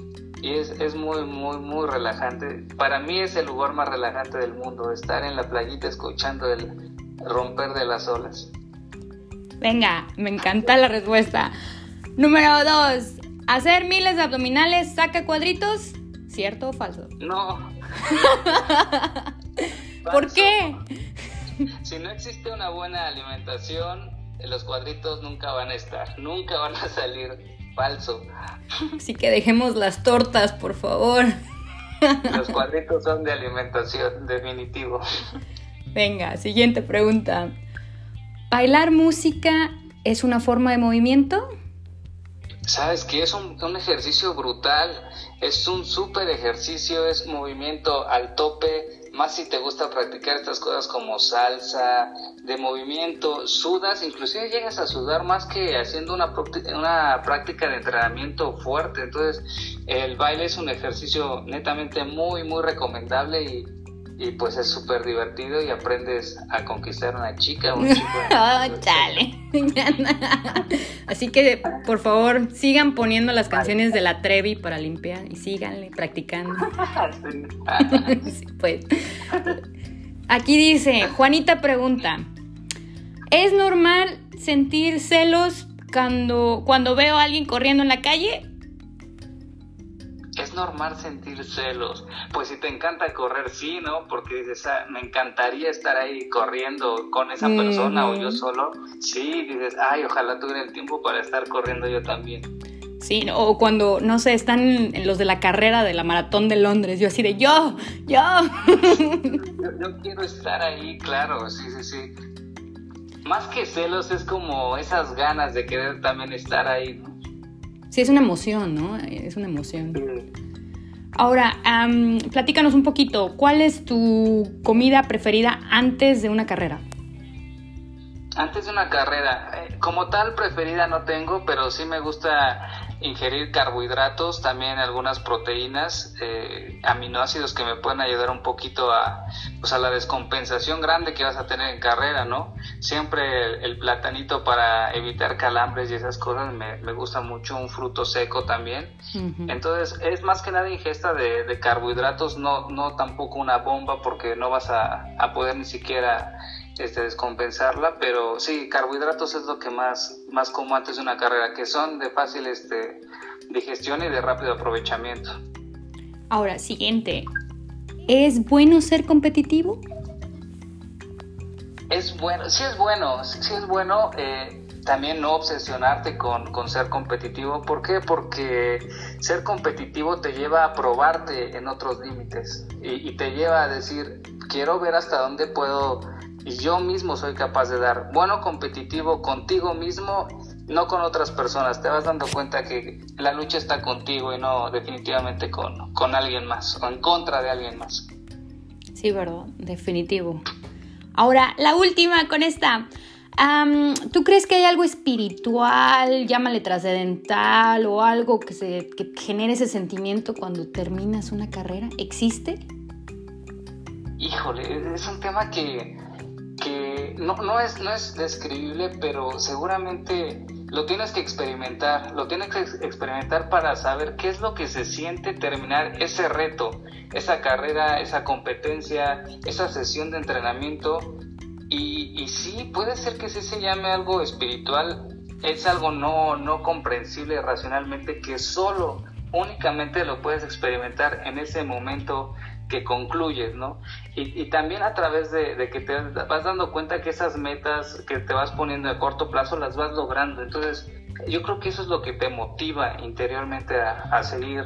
y 0.41 0.59
es, 0.59 0.69
es, 0.79 0.93
muy, 0.93 1.25
muy, 1.25 1.57
muy 1.57 1.87
relajante. 1.89 2.67
Para 2.77 2.99
mí 2.99 3.19
es 3.19 3.35
el 3.35 3.47
lugar 3.47 3.73
más 3.73 3.89
relajante 3.89 4.37
del 4.37 4.53
mundo, 4.53 4.91
estar 4.91 5.23
en 5.23 5.35
la 5.35 5.49
playita 5.49 5.87
escuchando 5.87 6.51
el 6.51 6.93
romper 7.17 7.73
de 7.73 7.85
las 7.85 8.07
olas. 8.07 8.51
Venga, 9.57 10.07
me 10.17 10.29
encanta 10.29 10.77
la 10.77 10.87
respuesta. 10.87 11.51
Número 12.15 12.63
dos, 12.63 13.13
hacer 13.47 13.85
miles 13.85 14.17
de 14.17 14.21
abdominales 14.21 14.93
saca 14.93 15.25
cuadritos, 15.25 15.93
¿cierto 16.35 16.69
o 16.69 16.73
falso? 16.73 17.07
No. 17.17 17.71
¿Por 20.03 20.31
qué? 20.33 20.75
Si 21.83 21.97
no 21.97 22.11
existe 22.11 22.51
una 22.51 22.69
buena 22.69 23.07
alimentación, 23.07 24.11
los 24.43 24.65
cuadritos 24.65 25.23
nunca 25.23 25.53
van 25.53 25.69
a 25.69 25.75
estar, 25.75 26.19
nunca 26.19 26.59
van 26.59 26.75
a 26.75 26.89
salir 26.89 27.57
falso. 27.73 28.21
Así 28.95 29.15
que 29.15 29.31
dejemos 29.31 29.75
las 29.75 30.03
tortas, 30.03 30.51
por 30.51 30.75
favor. 30.75 31.25
Los 32.31 32.49
cuadritos 32.53 33.03
son 33.03 33.23
de 33.23 33.31
alimentación, 33.31 34.27
definitivo. 34.27 34.99
Venga, 35.87 36.35
siguiente 36.35 36.81
pregunta. 36.81 37.49
¿Bailar 38.51 38.91
música 38.91 39.71
es 40.03 40.25
una 40.25 40.41
forma 40.41 40.71
de 40.71 40.77
movimiento? 40.77 41.47
Sabes 42.67 43.05
que 43.05 43.21
es 43.21 43.33
un, 43.33 43.61
un 43.63 43.75
ejercicio 43.75 44.33
brutal, 44.33 44.89
es 45.39 45.67
un 45.67 45.85
súper 45.85 46.27
ejercicio, 46.29 47.05
es 47.07 47.27
movimiento 47.27 48.07
al 48.07 48.33
tope, 48.35 49.09
más 49.13 49.35
si 49.35 49.47
te 49.47 49.59
gusta 49.59 49.89
practicar 49.89 50.37
estas 50.37 50.59
cosas 50.59 50.87
como 50.87 51.19
salsa, 51.19 52.11
de 52.43 52.57
movimiento, 52.57 53.47
sudas, 53.47 54.03
inclusive 54.03 54.49
llegas 54.49 54.79
a 54.79 54.87
sudar 54.87 55.23
más 55.23 55.45
que 55.45 55.77
haciendo 55.77 56.13
una, 56.13 56.33
una 56.75 57.21
práctica 57.23 57.69
de 57.69 57.77
entrenamiento 57.77 58.57
fuerte. 58.57 59.03
Entonces, 59.03 59.43
el 59.87 60.15
baile 60.17 60.45
es 60.45 60.57
un 60.57 60.67
ejercicio 60.69 61.41
netamente 61.45 62.03
muy, 62.03 62.43
muy 62.43 62.63
recomendable 62.63 63.43
y, 63.43 63.84
y 64.17 64.31
pues 64.31 64.57
es 64.57 64.69
súper 64.69 65.03
divertido 65.03 65.61
y 65.61 65.69
aprendes 65.69 66.37
a 66.49 66.63
conquistar 66.63 67.15
a 67.15 67.19
una 67.19 67.35
chica 67.35 67.73
un 67.73 67.93
chico. 67.93 68.07
oh, 68.31 68.79
chale. 68.79 69.35
Así 71.07 71.29
que, 71.29 71.61
por 71.85 71.99
favor, 71.99 72.49
sigan 72.53 72.95
poniendo 72.95 73.33
las 73.33 73.49
canciones 73.49 73.93
de 73.93 74.01
la 74.01 74.21
Trevi 74.21 74.55
para 74.55 74.77
limpiar 74.77 75.29
y 75.29 75.35
síganle 75.35 75.91
practicando. 75.91 76.55
sí, 78.25 78.45
pues. 78.57 78.85
Aquí 80.27 80.57
dice, 80.57 81.07
Juanita 81.09 81.61
pregunta, 81.61 82.17
¿es 83.31 83.53
normal 83.53 84.17
sentir 84.39 84.99
celos 84.99 85.67
cuando, 85.91 86.63
cuando 86.65 86.95
veo 86.95 87.17
a 87.17 87.23
alguien 87.23 87.45
corriendo 87.45 87.83
en 87.83 87.89
la 87.89 88.01
calle? 88.01 88.43
Es 90.37 90.53
normal 90.53 90.95
sentir 90.97 91.43
celos. 91.43 92.05
Pues 92.33 92.49
si 92.49 92.57
te 92.57 92.67
encanta 92.67 93.13
correr, 93.13 93.49
sí, 93.49 93.79
¿no? 93.81 94.07
Porque 94.07 94.35
dices, 94.35 94.65
ah, 94.65 94.85
me 94.89 94.99
encantaría 94.99 95.69
estar 95.69 95.95
ahí 95.95 96.27
corriendo 96.29 97.09
con 97.11 97.31
esa 97.31 97.47
persona 97.47 98.09
o 98.09 98.15
yo 98.15 98.31
solo. 98.31 98.71
Sí, 98.99 99.43
dices, 99.43 99.75
ay, 99.89 100.03
ojalá 100.03 100.39
tuviera 100.39 100.63
el 100.63 100.73
tiempo 100.73 101.01
para 101.01 101.21
estar 101.21 101.47
corriendo 101.47 101.87
yo 101.87 102.01
también. 102.01 102.41
Sí, 102.99 103.27
o 103.33 103.57
cuando, 103.57 103.99
no 104.01 104.17
sé, 104.19 104.33
están 104.33 104.91
los 105.05 105.17
de 105.17 105.25
la 105.25 105.39
carrera 105.39 105.83
de 105.83 105.93
la 105.93 106.03
maratón 106.03 106.49
de 106.49 106.55
Londres, 106.55 106.99
yo 106.99 107.07
así 107.07 107.21
de, 107.21 107.35
yo, 107.37 107.77
yo. 108.07 108.19
yo, 109.79 109.97
quiero 110.01 110.23
estar 110.23 110.61
ahí, 110.61 110.97
claro, 110.97 111.49
sí, 111.49 111.63
sí, 111.69 111.83
sí. 111.83 112.11
Más 113.23 113.45
que 113.47 113.65
celos 113.65 114.11
es 114.11 114.23
como 114.23 114.77
esas 114.77 115.15
ganas 115.15 115.53
de 115.53 115.65
querer 115.65 116.01
también 116.01 116.33
estar 116.33 116.67
ahí, 116.67 116.95
¿no? 116.95 117.14
Sí, 117.95 118.01
es 118.01 118.09
una 118.09 118.19
emoción, 118.19 118.75
¿no? 118.75 118.97
Es 118.97 119.37
una 119.37 119.45
emoción. 119.45 119.93
Ahora, 121.17 121.55
platícanos 122.29 122.73
un 122.73 122.83
poquito, 122.83 123.37
¿cuál 123.37 123.61
es 123.61 123.85
tu 123.85 124.59
comida 124.65 125.03
preferida 125.03 125.61
antes 125.71 126.21
de 126.21 126.27
una 126.27 126.45
carrera? 126.45 126.81
Antes 128.35 128.65
de 128.65 128.71
una 128.73 128.89
carrera, 128.89 129.49
eh, 129.53 129.77
como 129.79 130.09
tal 130.09 130.35
preferida 130.35 130.87
no 130.87 131.03
tengo, 131.03 131.45
pero 131.45 131.71
sí 131.71 131.85
me 131.85 132.01
gusta 132.01 132.74
ingerir 133.01 133.51
carbohidratos, 133.51 134.41
también 134.41 134.79
algunas 134.79 135.19
proteínas, 135.19 136.15
eh, 136.21 136.79
aminoácidos 136.83 137.53
que 137.53 137.65
me 137.65 137.75
pueden 137.75 138.01
ayudar 138.01 138.29
un 138.29 138.41
poquito 138.41 138.91
a, 138.91 139.25
pues 139.59 139.73
a 139.73 139.77
la 139.77 139.89
descompensación 139.89 140.81
grande 140.81 141.13
que 141.13 141.23
vas 141.23 141.37
a 141.37 141.47
tener 141.47 141.73
en 141.73 141.79
carrera, 141.79 142.25
¿no? 142.25 142.55
Siempre 142.79 143.63
el, 143.63 143.75
platanito 143.77 144.43
para 144.43 144.93
evitar 144.93 145.35
calambres 145.37 145.91
y 145.91 145.95
esas 145.95 146.17
cosas 146.17 146.53
me, 146.53 146.77
me 146.77 146.93
gusta 146.93 147.21
mucho, 147.21 147.57
un 147.57 147.69
fruto 147.69 148.05
seco 148.05 148.45
también. 148.45 148.97
Entonces 149.47 149.99
es 150.01 150.23
más 150.23 150.41
que 150.41 150.51
nada 150.51 150.69
ingesta 150.69 151.13
de, 151.13 151.59
carbohidratos, 151.59 152.37
no, 152.37 152.69
no 152.69 152.95
tampoco 152.95 153.39
una 153.39 153.57
bomba 153.57 154.01
porque 154.01 154.35
no 154.35 154.49
vas 154.49 154.69
a, 154.69 155.05
a 155.19 155.33
poder 155.33 155.57
ni 155.57 155.65
siquiera 155.65 156.37
este, 156.77 157.01
descompensarla, 157.01 157.97
pero 157.99 158.39
sí, 158.39 158.67
carbohidratos 158.69 159.33
es 159.35 159.43
lo 159.45 159.59
que 159.59 159.69
más, 159.69 160.19
más 160.31 160.49
como 160.49 160.75
antes 160.75 160.97
de 160.97 161.01
una 161.01 161.17
carrera, 161.17 161.53
que 161.53 161.65
son 161.65 161.99
de 161.99 162.09
fácil 162.09 162.47
este, 162.47 163.01
digestión 163.49 164.03
y 164.03 164.09
de 164.09 164.21
rápido 164.21 164.53
aprovechamiento. 164.53 165.31
Ahora, 166.29 166.59
siguiente, 166.59 167.23
¿es 168.07 168.43
bueno 168.45 168.81
ser 168.81 169.05
competitivo? 169.05 169.79
Es 171.89 172.17
bueno, 172.17 172.49
sí 172.49 172.63
es 172.63 172.77
bueno, 172.77 173.23
sí 173.23 173.53
es 173.53 173.67
bueno. 173.67 174.11
Eh, 174.17 174.61
también 174.85 175.21
no 175.21 175.35
obsesionarte 175.35 176.17
con, 176.17 176.51
con, 176.51 176.67
ser 176.67 176.89
competitivo. 176.89 177.61
¿Por 177.61 177.81
qué? 177.81 178.01
Porque 178.01 178.79
ser 179.19 179.43
competitivo 179.43 180.19
te 180.19 180.33
lleva 180.33 180.63
a 180.63 180.73
probarte 180.73 181.57
en 181.57 181.67
otros 181.67 181.99
límites 181.99 182.67
y, 182.81 183.09
y, 183.09 183.17
te 183.17 183.31
lleva 183.31 183.63
a 183.63 183.67
decir, 183.67 184.21
quiero 184.49 184.79
ver 184.79 184.95
hasta 184.95 185.19
dónde 185.19 185.47
puedo 185.47 186.01
y 186.45 186.57
yo 186.57 186.79
mismo 186.79 187.17
soy 187.17 187.33
capaz 187.33 187.69
de 187.69 187.79
dar. 187.79 188.11
Bueno, 188.13 188.39
competitivo 188.39 189.21
contigo 189.23 189.73
mismo, 189.73 190.27
no 190.67 190.85
con 190.85 191.01
otras 191.01 191.31
personas. 191.31 191.81
Te 191.81 191.89
vas 191.89 192.03
dando 192.03 192.27
cuenta 192.31 192.63
que 192.63 193.03
la 193.17 193.33
lucha 193.33 193.57
está 193.57 193.81
contigo 193.81 194.31
y 194.31 194.37
no 194.37 194.69
definitivamente 194.69 195.49
con, 195.49 195.91
con 195.93 196.13
alguien 196.13 196.45
más 196.45 196.79
o 196.81 196.87
en 196.87 197.01
contra 197.01 197.41
de 197.41 197.49
alguien 197.49 197.79
más. 197.79 198.07
Sí, 198.93 199.11
verdad, 199.11 199.45
definitivo. 199.57 200.41
Ahora, 201.15 201.55
la 201.57 201.75
última 201.75 202.27
con 202.27 202.43
esta. 202.43 202.87
¿Tú 204.13 204.23
crees 204.23 204.47
que 204.47 204.55
hay 204.55 204.63
algo 204.63 204.83
espiritual, 204.83 206.25
llámale 206.27 206.61
trascendental 206.61 207.85
o 207.85 208.01
algo 208.01 208.39
que, 208.39 208.53
se, 208.53 208.89
que 208.95 209.11
genere 209.19 209.53
ese 209.53 209.67
sentimiento 209.67 210.33
cuando 210.33 210.67
terminas 210.67 211.31
una 211.31 211.49
carrera? 211.49 211.89
¿Existe? 211.97 212.59
Híjole, 214.17 214.93
es 214.93 215.07
un 215.07 215.19
tema 215.19 215.49
que, 215.51 215.97
que 216.61 217.15
no, 217.17 217.35
no, 217.35 217.59
es, 217.59 217.79
no 217.81 217.91
es 217.91 218.13
describible, 218.15 218.89
pero 219.01 219.39
seguramente 219.39 220.45
lo 220.67 220.85
tienes 220.85 221.11
que 221.11 221.19
experimentar, 221.19 222.11
lo 222.11 222.27
tienes 222.27 222.49
que 222.49 222.59
experimentar 222.85 223.49
para 223.49 223.75
saber 223.75 224.15
qué 224.15 224.29
es 224.29 224.41
lo 224.41 224.53
que 224.53 224.67
se 224.67 224.85
siente 224.85 225.33
terminar 225.33 226.01
ese 226.01 226.27
reto, 226.29 226.83
esa 227.13 227.41
carrera, 227.41 227.99
esa 227.99 228.23
competencia, 228.23 229.23
esa 229.45 229.69
sesión 229.69 230.11
de 230.11 230.17
entrenamiento. 230.17 231.17
Y, 231.69 232.21
y 232.21 232.27
sí, 232.27 232.71
puede 232.73 232.95
ser 232.95 233.17
que 233.17 233.29
sí 233.29 233.41
se 233.41 233.59
llame 233.59 233.89
algo 233.89 234.21
espiritual, 234.21 235.07
es 235.43 235.65
algo 235.65 235.91
no, 235.91 236.37
no 236.37 236.61
comprensible 236.63 237.41
racionalmente 237.41 238.19
que 238.21 238.39
solo, 238.39 239.03
únicamente 239.31 240.05
lo 240.05 240.21
puedes 240.21 240.43
experimentar 240.43 241.21
en 241.25 241.39
ese 241.39 241.63
momento 241.63 242.33
que 242.69 242.83
concluyes, 242.83 243.55
¿no? 243.55 243.79
Y, 244.15 244.41
y 244.41 244.49
también 244.49 244.81
a 244.81 244.93
través 244.93 245.31
de, 245.31 245.69
que 245.69 245.79
te 245.81 245.99
vas 245.99 246.43
dando 246.43 246.71
cuenta 246.71 247.01
que 247.01 247.11
esas 247.11 247.37
metas 247.37 248.03
que 248.07 248.19
te 248.19 248.33
vas 248.33 248.51
poniendo 248.51 248.89
a 248.89 248.99
corto 248.99 249.29
plazo 249.29 249.57
las 249.57 249.75
vas 249.75 249.91
logrando. 249.93 250.41
Entonces, 250.41 250.91
yo 251.27 251.41
creo 251.43 251.59
que 251.59 251.69
eso 251.69 251.81
es 251.81 251.87
lo 251.87 252.01
que 252.01 252.13
te 252.13 252.29
motiva 252.29 252.97
interiormente 253.01 253.79
a, 253.79 254.03
a 254.11 254.23
seguir 254.23 254.63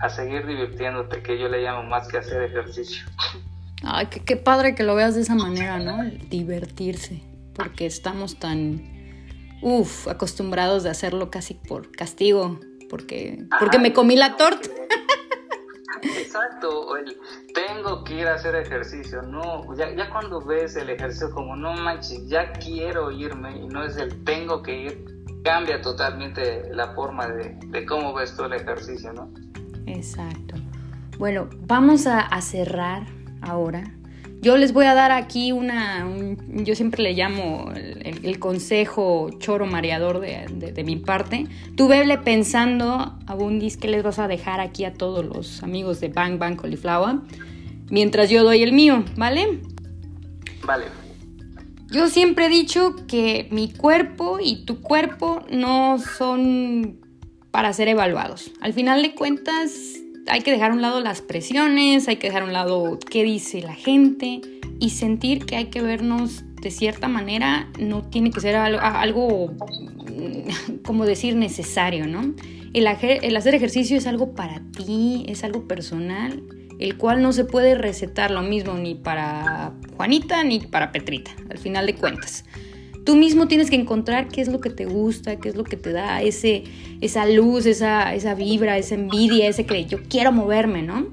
a 0.00 0.08
seguir 0.08 0.46
divirtiéndote, 0.46 1.22
que 1.22 1.38
yo 1.38 1.48
le 1.48 1.62
llamo 1.62 1.84
más 1.84 2.08
que 2.08 2.18
hacer 2.18 2.42
ejercicio. 2.42 3.06
Ay, 3.82 4.06
qué, 4.06 4.36
padre 4.36 4.74
que 4.74 4.82
lo 4.82 4.94
veas 4.94 5.14
de 5.14 5.22
esa 5.22 5.34
manera, 5.34 5.78
¿no? 5.78 6.04
divertirse, 6.28 7.22
porque 7.54 7.86
estamos 7.86 8.38
tan, 8.38 8.82
uff, 9.62 10.08
acostumbrados 10.08 10.82
de 10.82 10.90
hacerlo 10.90 11.30
casi 11.30 11.54
por 11.54 11.90
castigo, 11.92 12.60
porque, 12.88 13.46
porque 13.58 13.78
me 13.78 13.92
comí 13.92 14.16
la 14.16 14.36
torta. 14.36 14.68
Exacto, 16.02 16.96
el 16.96 17.16
tengo 17.54 18.04
que 18.04 18.14
ir 18.20 18.26
a 18.26 18.34
hacer 18.34 18.54
ejercicio, 18.56 19.22
no, 19.22 19.62
ya, 19.76 19.94
ya 19.94 20.10
cuando 20.10 20.40
ves 20.40 20.76
el 20.76 20.90
ejercicio 20.90 21.30
como 21.30 21.56
no 21.56 21.74
manches, 21.74 22.26
ya 22.28 22.52
quiero 22.52 23.10
irme 23.10 23.56
y 23.56 23.66
no 23.68 23.84
es 23.84 23.96
el 23.96 24.24
tengo 24.24 24.62
que 24.62 24.82
ir, 24.82 25.04
cambia 25.44 25.80
totalmente 25.80 26.68
la 26.72 26.94
forma 26.94 27.28
de, 27.28 27.58
de 27.66 27.86
cómo 27.86 28.14
ves 28.14 28.36
tú 28.36 28.44
el 28.44 28.54
ejercicio, 28.54 29.12
¿no? 29.12 29.30
Exacto. 29.86 30.56
Bueno, 31.18 31.48
vamos 31.66 32.06
a 32.06 32.40
cerrar 32.40 33.06
ahora. 33.42 33.84
Yo 34.44 34.58
les 34.58 34.74
voy 34.74 34.84
a 34.84 34.92
dar 34.92 35.10
aquí 35.10 35.52
una, 35.52 36.06
yo 36.48 36.74
siempre 36.74 37.02
le 37.02 37.14
llamo 37.14 37.72
el, 38.04 38.38
consejo 38.38 39.30
choro 39.38 39.66
mareador 39.66 40.20
de, 40.20 40.84
mi 40.84 40.96
parte. 40.96 41.46
Tú 41.76 41.88
vele 41.88 42.18
pensando, 42.18 43.16
Abundis, 43.26 43.76
qué 43.76 43.88
les 43.88 44.02
vas 44.02 44.18
a 44.18 44.28
dejar 44.28 44.60
aquí 44.60 44.84
a 44.84 44.92
todos 44.92 45.24
los 45.24 45.62
amigos 45.62 46.00
de 46.00 46.08
Bang 46.08 46.38
Bang 46.38 46.56
Cauliflower, 46.56 47.16
mientras 47.90 48.30
yo 48.30 48.44
doy 48.44 48.62
el 48.62 48.72
mío, 48.72 49.04
¿vale? 49.16 49.60
Vale. 50.64 50.84
Yo 51.90 52.08
siempre 52.08 52.46
he 52.46 52.48
dicho 52.48 52.94
que 53.06 53.48
mi 53.50 53.72
cuerpo 53.72 54.38
y 54.42 54.64
tu 54.64 54.80
cuerpo 54.80 55.42
no 55.50 55.98
son 55.98 56.98
para 57.50 57.72
ser 57.72 57.88
evaluados. 57.88 58.50
Al 58.60 58.72
final 58.72 59.00
de 59.02 59.14
cuentas, 59.14 59.70
hay 60.26 60.40
que 60.40 60.50
dejar 60.50 60.72
a 60.72 60.74
un 60.74 60.82
lado 60.82 61.00
las 61.00 61.20
presiones, 61.20 62.08
hay 62.08 62.16
que 62.16 62.26
dejar 62.26 62.42
a 62.42 62.46
un 62.46 62.52
lado 62.52 62.98
qué 63.10 63.22
dice 63.22 63.62
la 63.62 63.74
gente 63.74 64.40
y 64.80 64.90
sentir 64.90 65.46
que 65.46 65.56
hay 65.56 65.66
que 65.66 65.82
vernos 65.82 66.42
de 66.64 66.70
cierta 66.70 67.06
manera, 67.08 67.68
no 67.78 68.02
tiene 68.02 68.30
que 68.30 68.40
ser 68.40 68.56
algo, 68.56 69.52
mm, 69.52 70.80
como 70.84 71.04
decir, 71.04 71.36
necesario, 71.36 72.08
¿no? 72.08 72.34
El, 72.72 72.88
el 72.88 73.36
hacer 73.36 73.54
ejercicio 73.54 73.96
es 73.96 74.08
algo 74.08 74.34
para 74.34 74.60
ti, 74.76 75.26
es 75.28 75.44
algo 75.44 75.68
personal, 75.68 76.42
el 76.80 76.96
cual 76.96 77.22
no 77.22 77.32
se 77.32 77.44
puede 77.44 77.76
recetar 77.76 78.32
lo 78.32 78.42
mismo 78.42 78.74
ni 78.74 78.96
para 78.96 79.74
Juanita 79.96 80.42
ni 80.42 80.58
para 80.58 80.90
Petrita, 80.90 81.30
al 81.50 81.58
final 81.58 81.86
de 81.86 81.94
cuentas. 81.94 82.44
Tú 83.04 83.14
mismo 83.14 83.46
tienes 83.46 83.68
que 83.68 83.76
encontrar 83.76 84.28
qué 84.28 84.40
es 84.40 84.48
lo 84.48 84.60
que 84.60 84.70
te 84.70 84.86
gusta, 84.86 85.36
qué 85.36 85.50
es 85.50 85.56
lo 85.56 85.64
que 85.64 85.76
te 85.76 85.92
da 85.92 86.22
ese, 86.22 86.64
esa 87.02 87.26
luz, 87.26 87.66
esa, 87.66 88.14
esa 88.14 88.34
vibra, 88.34 88.78
esa 88.78 88.94
envidia, 88.94 89.46
ese 89.46 89.66
que 89.66 89.84
yo 89.84 90.02
quiero 90.08 90.32
moverme, 90.32 90.82
¿no? 90.82 91.10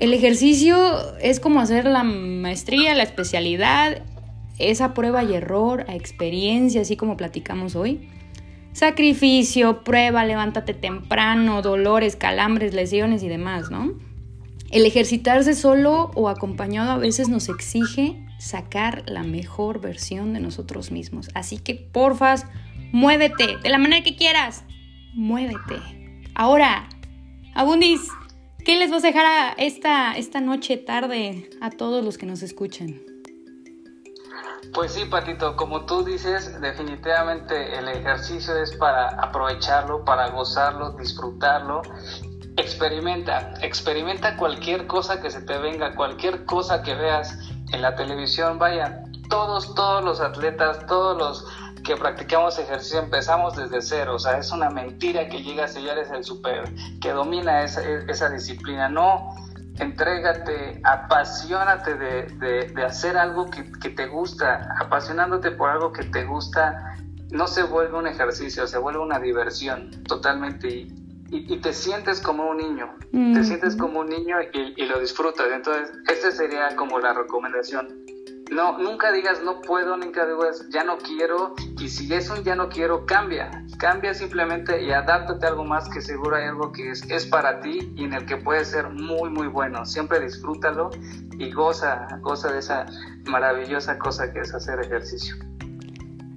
El 0.00 0.14
ejercicio 0.14 1.16
es 1.18 1.40
como 1.40 1.60
hacer 1.60 1.84
la 1.84 2.02
maestría, 2.02 2.94
la 2.94 3.02
especialidad, 3.02 4.02
esa 4.60 4.94
prueba 4.94 5.24
y 5.24 5.34
error, 5.34 5.84
a 5.88 5.94
experiencia, 5.94 6.82
así 6.82 6.96
como 6.96 7.16
platicamos 7.16 7.76
hoy. 7.76 8.08
Sacrificio, 8.72 9.82
prueba, 9.82 10.24
levántate 10.24 10.74
temprano, 10.74 11.62
dolores, 11.62 12.16
calambres, 12.16 12.74
lesiones 12.74 13.22
y 13.22 13.28
demás, 13.28 13.70
¿no? 13.70 13.92
El 14.70 14.86
ejercitarse 14.86 15.54
solo 15.54 16.12
o 16.14 16.28
acompañado 16.28 16.92
a 16.92 16.98
veces 16.98 17.28
nos 17.28 17.48
exige 17.48 18.24
sacar 18.38 19.02
la 19.06 19.24
mejor 19.24 19.80
versión 19.80 20.32
de 20.32 20.40
nosotros 20.40 20.92
mismos. 20.92 21.28
Así 21.34 21.58
que 21.58 21.74
porfas, 21.74 22.46
muévete 22.92 23.56
de 23.62 23.68
la 23.68 23.78
manera 23.78 24.04
que 24.04 24.14
quieras. 24.14 24.64
Muévete. 25.14 25.76
Ahora, 26.34 26.88
Abundis, 27.54 28.00
¿qué 28.64 28.78
les 28.78 28.92
vas 28.92 29.02
a 29.02 29.08
dejar 29.08 29.26
a 29.26 29.52
esta, 29.58 30.16
esta 30.16 30.40
noche 30.40 30.76
tarde 30.76 31.50
a 31.60 31.70
todos 31.70 32.04
los 32.04 32.16
que 32.16 32.26
nos 32.26 32.42
escuchan? 32.42 33.09
Pues 34.74 34.92
sí, 34.92 35.04
Patito, 35.04 35.56
como 35.56 35.84
tú 35.84 36.04
dices, 36.04 36.60
definitivamente 36.60 37.76
el 37.76 37.88
ejercicio 37.88 38.56
es 38.56 38.76
para 38.76 39.08
aprovecharlo, 39.08 40.04
para 40.04 40.28
gozarlo, 40.28 40.92
disfrutarlo. 40.92 41.82
Experimenta, 42.56 43.54
experimenta 43.62 44.36
cualquier 44.36 44.86
cosa 44.86 45.20
que 45.20 45.30
se 45.30 45.40
te 45.42 45.58
venga, 45.58 45.94
cualquier 45.94 46.44
cosa 46.44 46.82
que 46.82 46.94
veas 46.94 47.36
en 47.72 47.82
la 47.82 47.96
televisión, 47.96 48.58
vaya, 48.58 49.02
todos, 49.28 49.74
todos 49.74 50.04
los 50.04 50.20
atletas, 50.20 50.86
todos 50.86 51.16
los 51.16 51.46
que 51.82 51.96
practicamos 51.96 52.58
ejercicio 52.58 53.00
empezamos 53.00 53.56
desde 53.56 53.80
cero, 53.80 54.16
o 54.16 54.18
sea, 54.18 54.38
es 54.38 54.52
una 54.52 54.68
mentira 54.68 55.28
que 55.28 55.42
llegas 55.42 55.76
y 55.76 55.82
ya 55.82 55.92
eres 55.92 56.10
el 56.10 56.22
super, 56.22 56.64
que 57.00 57.10
domina 57.10 57.62
esa, 57.62 57.82
esa 57.82 58.28
disciplina, 58.28 58.88
no, 58.88 59.34
entrégate, 59.80 60.80
apasionate 60.84 61.94
de, 61.94 62.66
de, 62.74 62.84
hacer 62.84 63.16
algo 63.16 63.50
que, 63.50 63.70
que, 63.80 63.90
te 63.90 64.06
gusta, 64.06 64.68
apasionándote 64.80 65.50
por 65.52 65.70
algo 65.70 65.92
que 65.92 66.04
te 66.04 66.24
gusta, 66.24 66.94
no 67.30 67.46
se 67.46 67.62
vuelve 67.62 67.98
un 67.98 68.06
ejercicio, 68.06 68.66
se 68.66 68.78
vuelve 68.78 69.00
una 69.00 69.18
diversión 69.18 69.90
totalmente 70.04 70.68
y, 70.68 71.00
y, 71.30 71.60
te 71.60 71.72
sientes 71.72 72.20
como 72.20 72.50
un 72.50 72.56
niño, 72.56 72.92
te 73.12 73.44
sientes 73.44 73.76
como 73.76 74.00
un 74.00 74.08
niño 74.08 74.36
y, 74.52 74.84
lo 74.86 74.98
disfrutas. 74.98 75.46
Entonces, 75.52 75.92
esta 76.08 76.30
sería 76.32 76.74
como 76.76 76.98
la 76.98 77.12
recomendación. 77.12 78.04
No, 78.50 78.78
nunca 78.78 79.12
digas 79.12 79.42
no 79.44 79.60
puedo, 79.60 79.96
nunca 79.96 80.26
digas 80.26 80.66
ya 80.70 80.82
no 80.82 80.98
quiero, 80.98 81.54
y 81.78 81.88
si 81.88 82.12
es 82.12 82.28
un 82.30 82.42
ya 82.42 82.56
no 82.56 82.68
quiero, 82.68 83.06
cambia, 83.06 83.64
cambia 83.78 84.12
simplemente 84.12 84.82
y 84.82 84.90
adáptate 84.90 85.46
a 85.46 85.50
algo 85.50 85.64
más 85.64 85.88
que 85.88 86.00
seguro 86.00 86.34
hay 86.34 86.48
algo 86.48 86.72
que 86.72 86.90
es, 86.90 87.08
es 87.08 87.26
para 87.26 87.60
ti 87.60 87.92
y 87.94 88.04
en 88.04 88.12
el 88.12 88.26
que 88.26 88.36
puede 88.36 88.64
ser 88.64 88.90
muy, 88.90 89.30
muy 89.30 89.46
bueno. 89.46 89.86
Siempre 89.86 90.18
disfrútalo 90.20 90.90
y 91.38 91.52
goza, 91.52 92.08
goza 92.22 92.52
de 92.52 92.58
esa 92.58 92.86
maravillosa 93.26 93.98
cosa 93.98 94.32
que 94.32 94.40
es 94.40 94.52
hacer 94.52 94.80
ejercicio. 94.80 95.36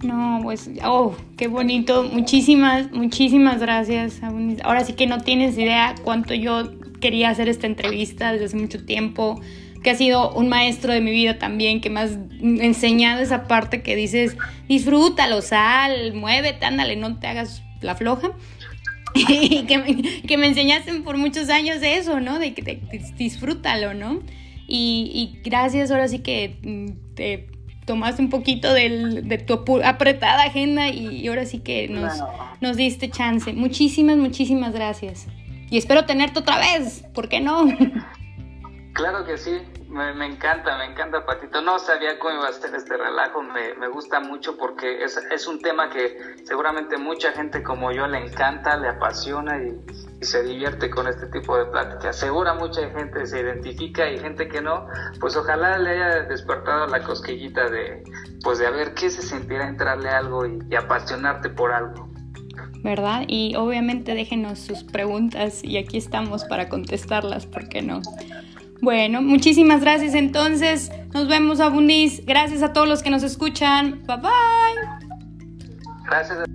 No, 0.04 0.40
pues, 0.44 0.70
oh, 0.86 1.16
qué 1.38 1.48
bonito. 1.48 2.04
Muchísimas, 2.04 2.92
muchísimas 2.92 3.60
gracias. 3.60 4.22
Ahora 4.64 4.84
sí 4.84 4.94
que 4.94 5.08
no 5.08 5.20
tienes 5.22 5.58
idea 5.58 5.96
cuánto 6.04 6.34
yo 6.34 6.64
quería 7.00 7.30
hacer 7.30 7.50
esta 7.50 7.68
entrevista 7.68 8.32
desde 8.32 8.46
hace 8.46 8.58
mucho 8.58 8.86
tiempo, 8.86 9.42
que 9.84 9.92
ha 9.92 9.96
sido 9.96 10.34
un 10.34 10.50
maestro 10.50 10.94
de 10.94 11.02
mi 11.02 11.12
vida 11.12 11.38
también, 11.38 11.82
que 11.82 11.90
me 11.90 12.00
has 12.00 12.18
enseñado 12.42 13.22
esa 13.22 13.48
parte 13.48 13.82
que 13.82 13.96
dices, 13.96 14.38
disfrútalo, 14.68 15.42
sal, 15.42 16.14
muévete, 16.14 16.66
ándale, 16.66 16.96
no 16.96 17.20
te 17.20 17.28
hagas 17.28 17.62
la 17.82 17.96
floja. 17.96 18.32
y 19.16 19.64
que 19.66 19.78
me, 19.78 20.22
que 20.22 20.38
me 20.38 20.48
enseñaste 20.48 20.92
por 21.02 21.18
muchos 21.18 21.50
años 21.50 21.78
eso, 21.84 22.20
¿no? 22.20 22.40
De 22.40 22.54
que 22.54 22.82
disfrútalo, 23.18 23.94
¿no? 23.94 24.22
Y, 24.68 25.12
y 25.14 25.42
gracias, 25.48 25.92
ahora 25.92 26.08
sí 26.08 26.20
que 26.20 26.58
mm, 26.64 27.16
te 27.16 27.48
tomaste 27.86 28.22
un 28.22 28.30
poquito 28.30 28.74
de 28.74 29.44
tu 29.46 29.82
apretada 29.84 30.44
agenda 30.44 30.90
y, 30.90 31.28
ahora 31.28 31.46
sí 31.46 31.60
que 31.60 31.88
nos, 31.88 32.14
nos 32.62 32.78
diste 32.78 33.10
chance. 33.10 33.54
Muchísimas, 33.54 34.18
muchísimas 34.18 34.74
gracias. 34.74 35.28
Y 35.70 35.78
espero 35.78 36.06
tenerte 36.06 36.40
otra 36.40 36.60
vez, 36.60 37.04
¿por 37.14 37.30
qué 37.30 37.40
no? 37.40 37.66
Claro 38.94 39.26
que 39.26 39.40
sí, 39.40 39.60
me, 39.90 40.26
encanta, 40.26 40.78
me 40.78 40.86
encanta 40.86 41.26
Patito. 41.26 41.62
No 41.62 41.80
sabía 41.80 42.20
cómo 42.20 42.36
iba 42.36 42.48
a 42.48 42.54
ser 42.54 42.76
este 42.76 42.96
relajo, 42.96 43.42
me, 43.42 43.74
me 43.74 43.88
gusta 43.88 44.20
mucho 44.20 44.56
porque 44.56 45.04
es, 45.04 45.18
es, 45.18 45.48
un 45.48 45.60
tema 45.60 45.90
que 45.90 46.16
seguramente 46.44 46.98
mucha 46.98 47.32
gente 47.32 47.64
como 47.64 47.92
yo 47.92 48.06
le 48.06 48.20
encanta, 48.20 48.78
le 48.78 48.90
apasiona 48.90 49.58
y, 49.64 50.24
se 50.24 50.42
divierte 50.44 50.90
con 50.90 51.08
este 51.08 51.26
tipo 51.28 51.58
de 51.58 51.66
pláticas. 51.66 52.18
Segura 52.18 52.54
mucha 52.54 52.88
gente 52.92 53.26
se 53.26 53.42
identifica 53.42 54.10
y 54.10 54.20
gente 54.20 54.48
que 54.48 54.62
no, 54.62 54.88
pues 55.20 55.36
ojalá 55.36 55.78
le 55.80 55.90
haya 55.90 56.22
despertado 56.24 56.88
la 56.88 57.04
cosquillita 57.04 57.70
de, 57.70 58.04
pues 58.44 58.60
de 58.60 58.68
a 58.68 58.70
ver 58.70 58.94
qué 58.94 59.10
se 59.10 59.22
sentirá 59.22 59.68
entrarle 59.68 60.10
algo 60.10 60.46
y, 60.46 60.60
y 60.70 60.76
apasionarte 60.76 61.50
por 61.50 61.74
algo. 61.74 62.10
¿verdad? 62.84 63.24
Y 63.28 63.56
obviamente 63.56 64.14
déjenos 64.14 64.60
sus 64.60 64.84
preguntas 64.84 65.64
y 65.64 65.78
aquí 65.78 65.98
estamos 65.98 66.44
para 66.46 66.70
contestarlas, 66.70 67.46
¿por 67.46 67.68
qué 67.70 67.82
no? 67.82 68.02
Bueno, 68.84 69.22
muchísimas 69.22 69.80
gracias 69.80 70.14
entonces. 70.14 70.92
Nos 71.14 71.30
vemos 71.30 71.62
a 71.62 71.70
Bundis. 71.70 72.26
Gracias 72.26 72.62
a 72.64 72.74
todos 72.74 72.86
los 72.86 73.02
que 73.02 73.10
nos 73.10 73.24
escuchan. 73.24 74.04
Bye 74.06 74.18
bye. 74.18 74.30
Gracias. 76.04 76.50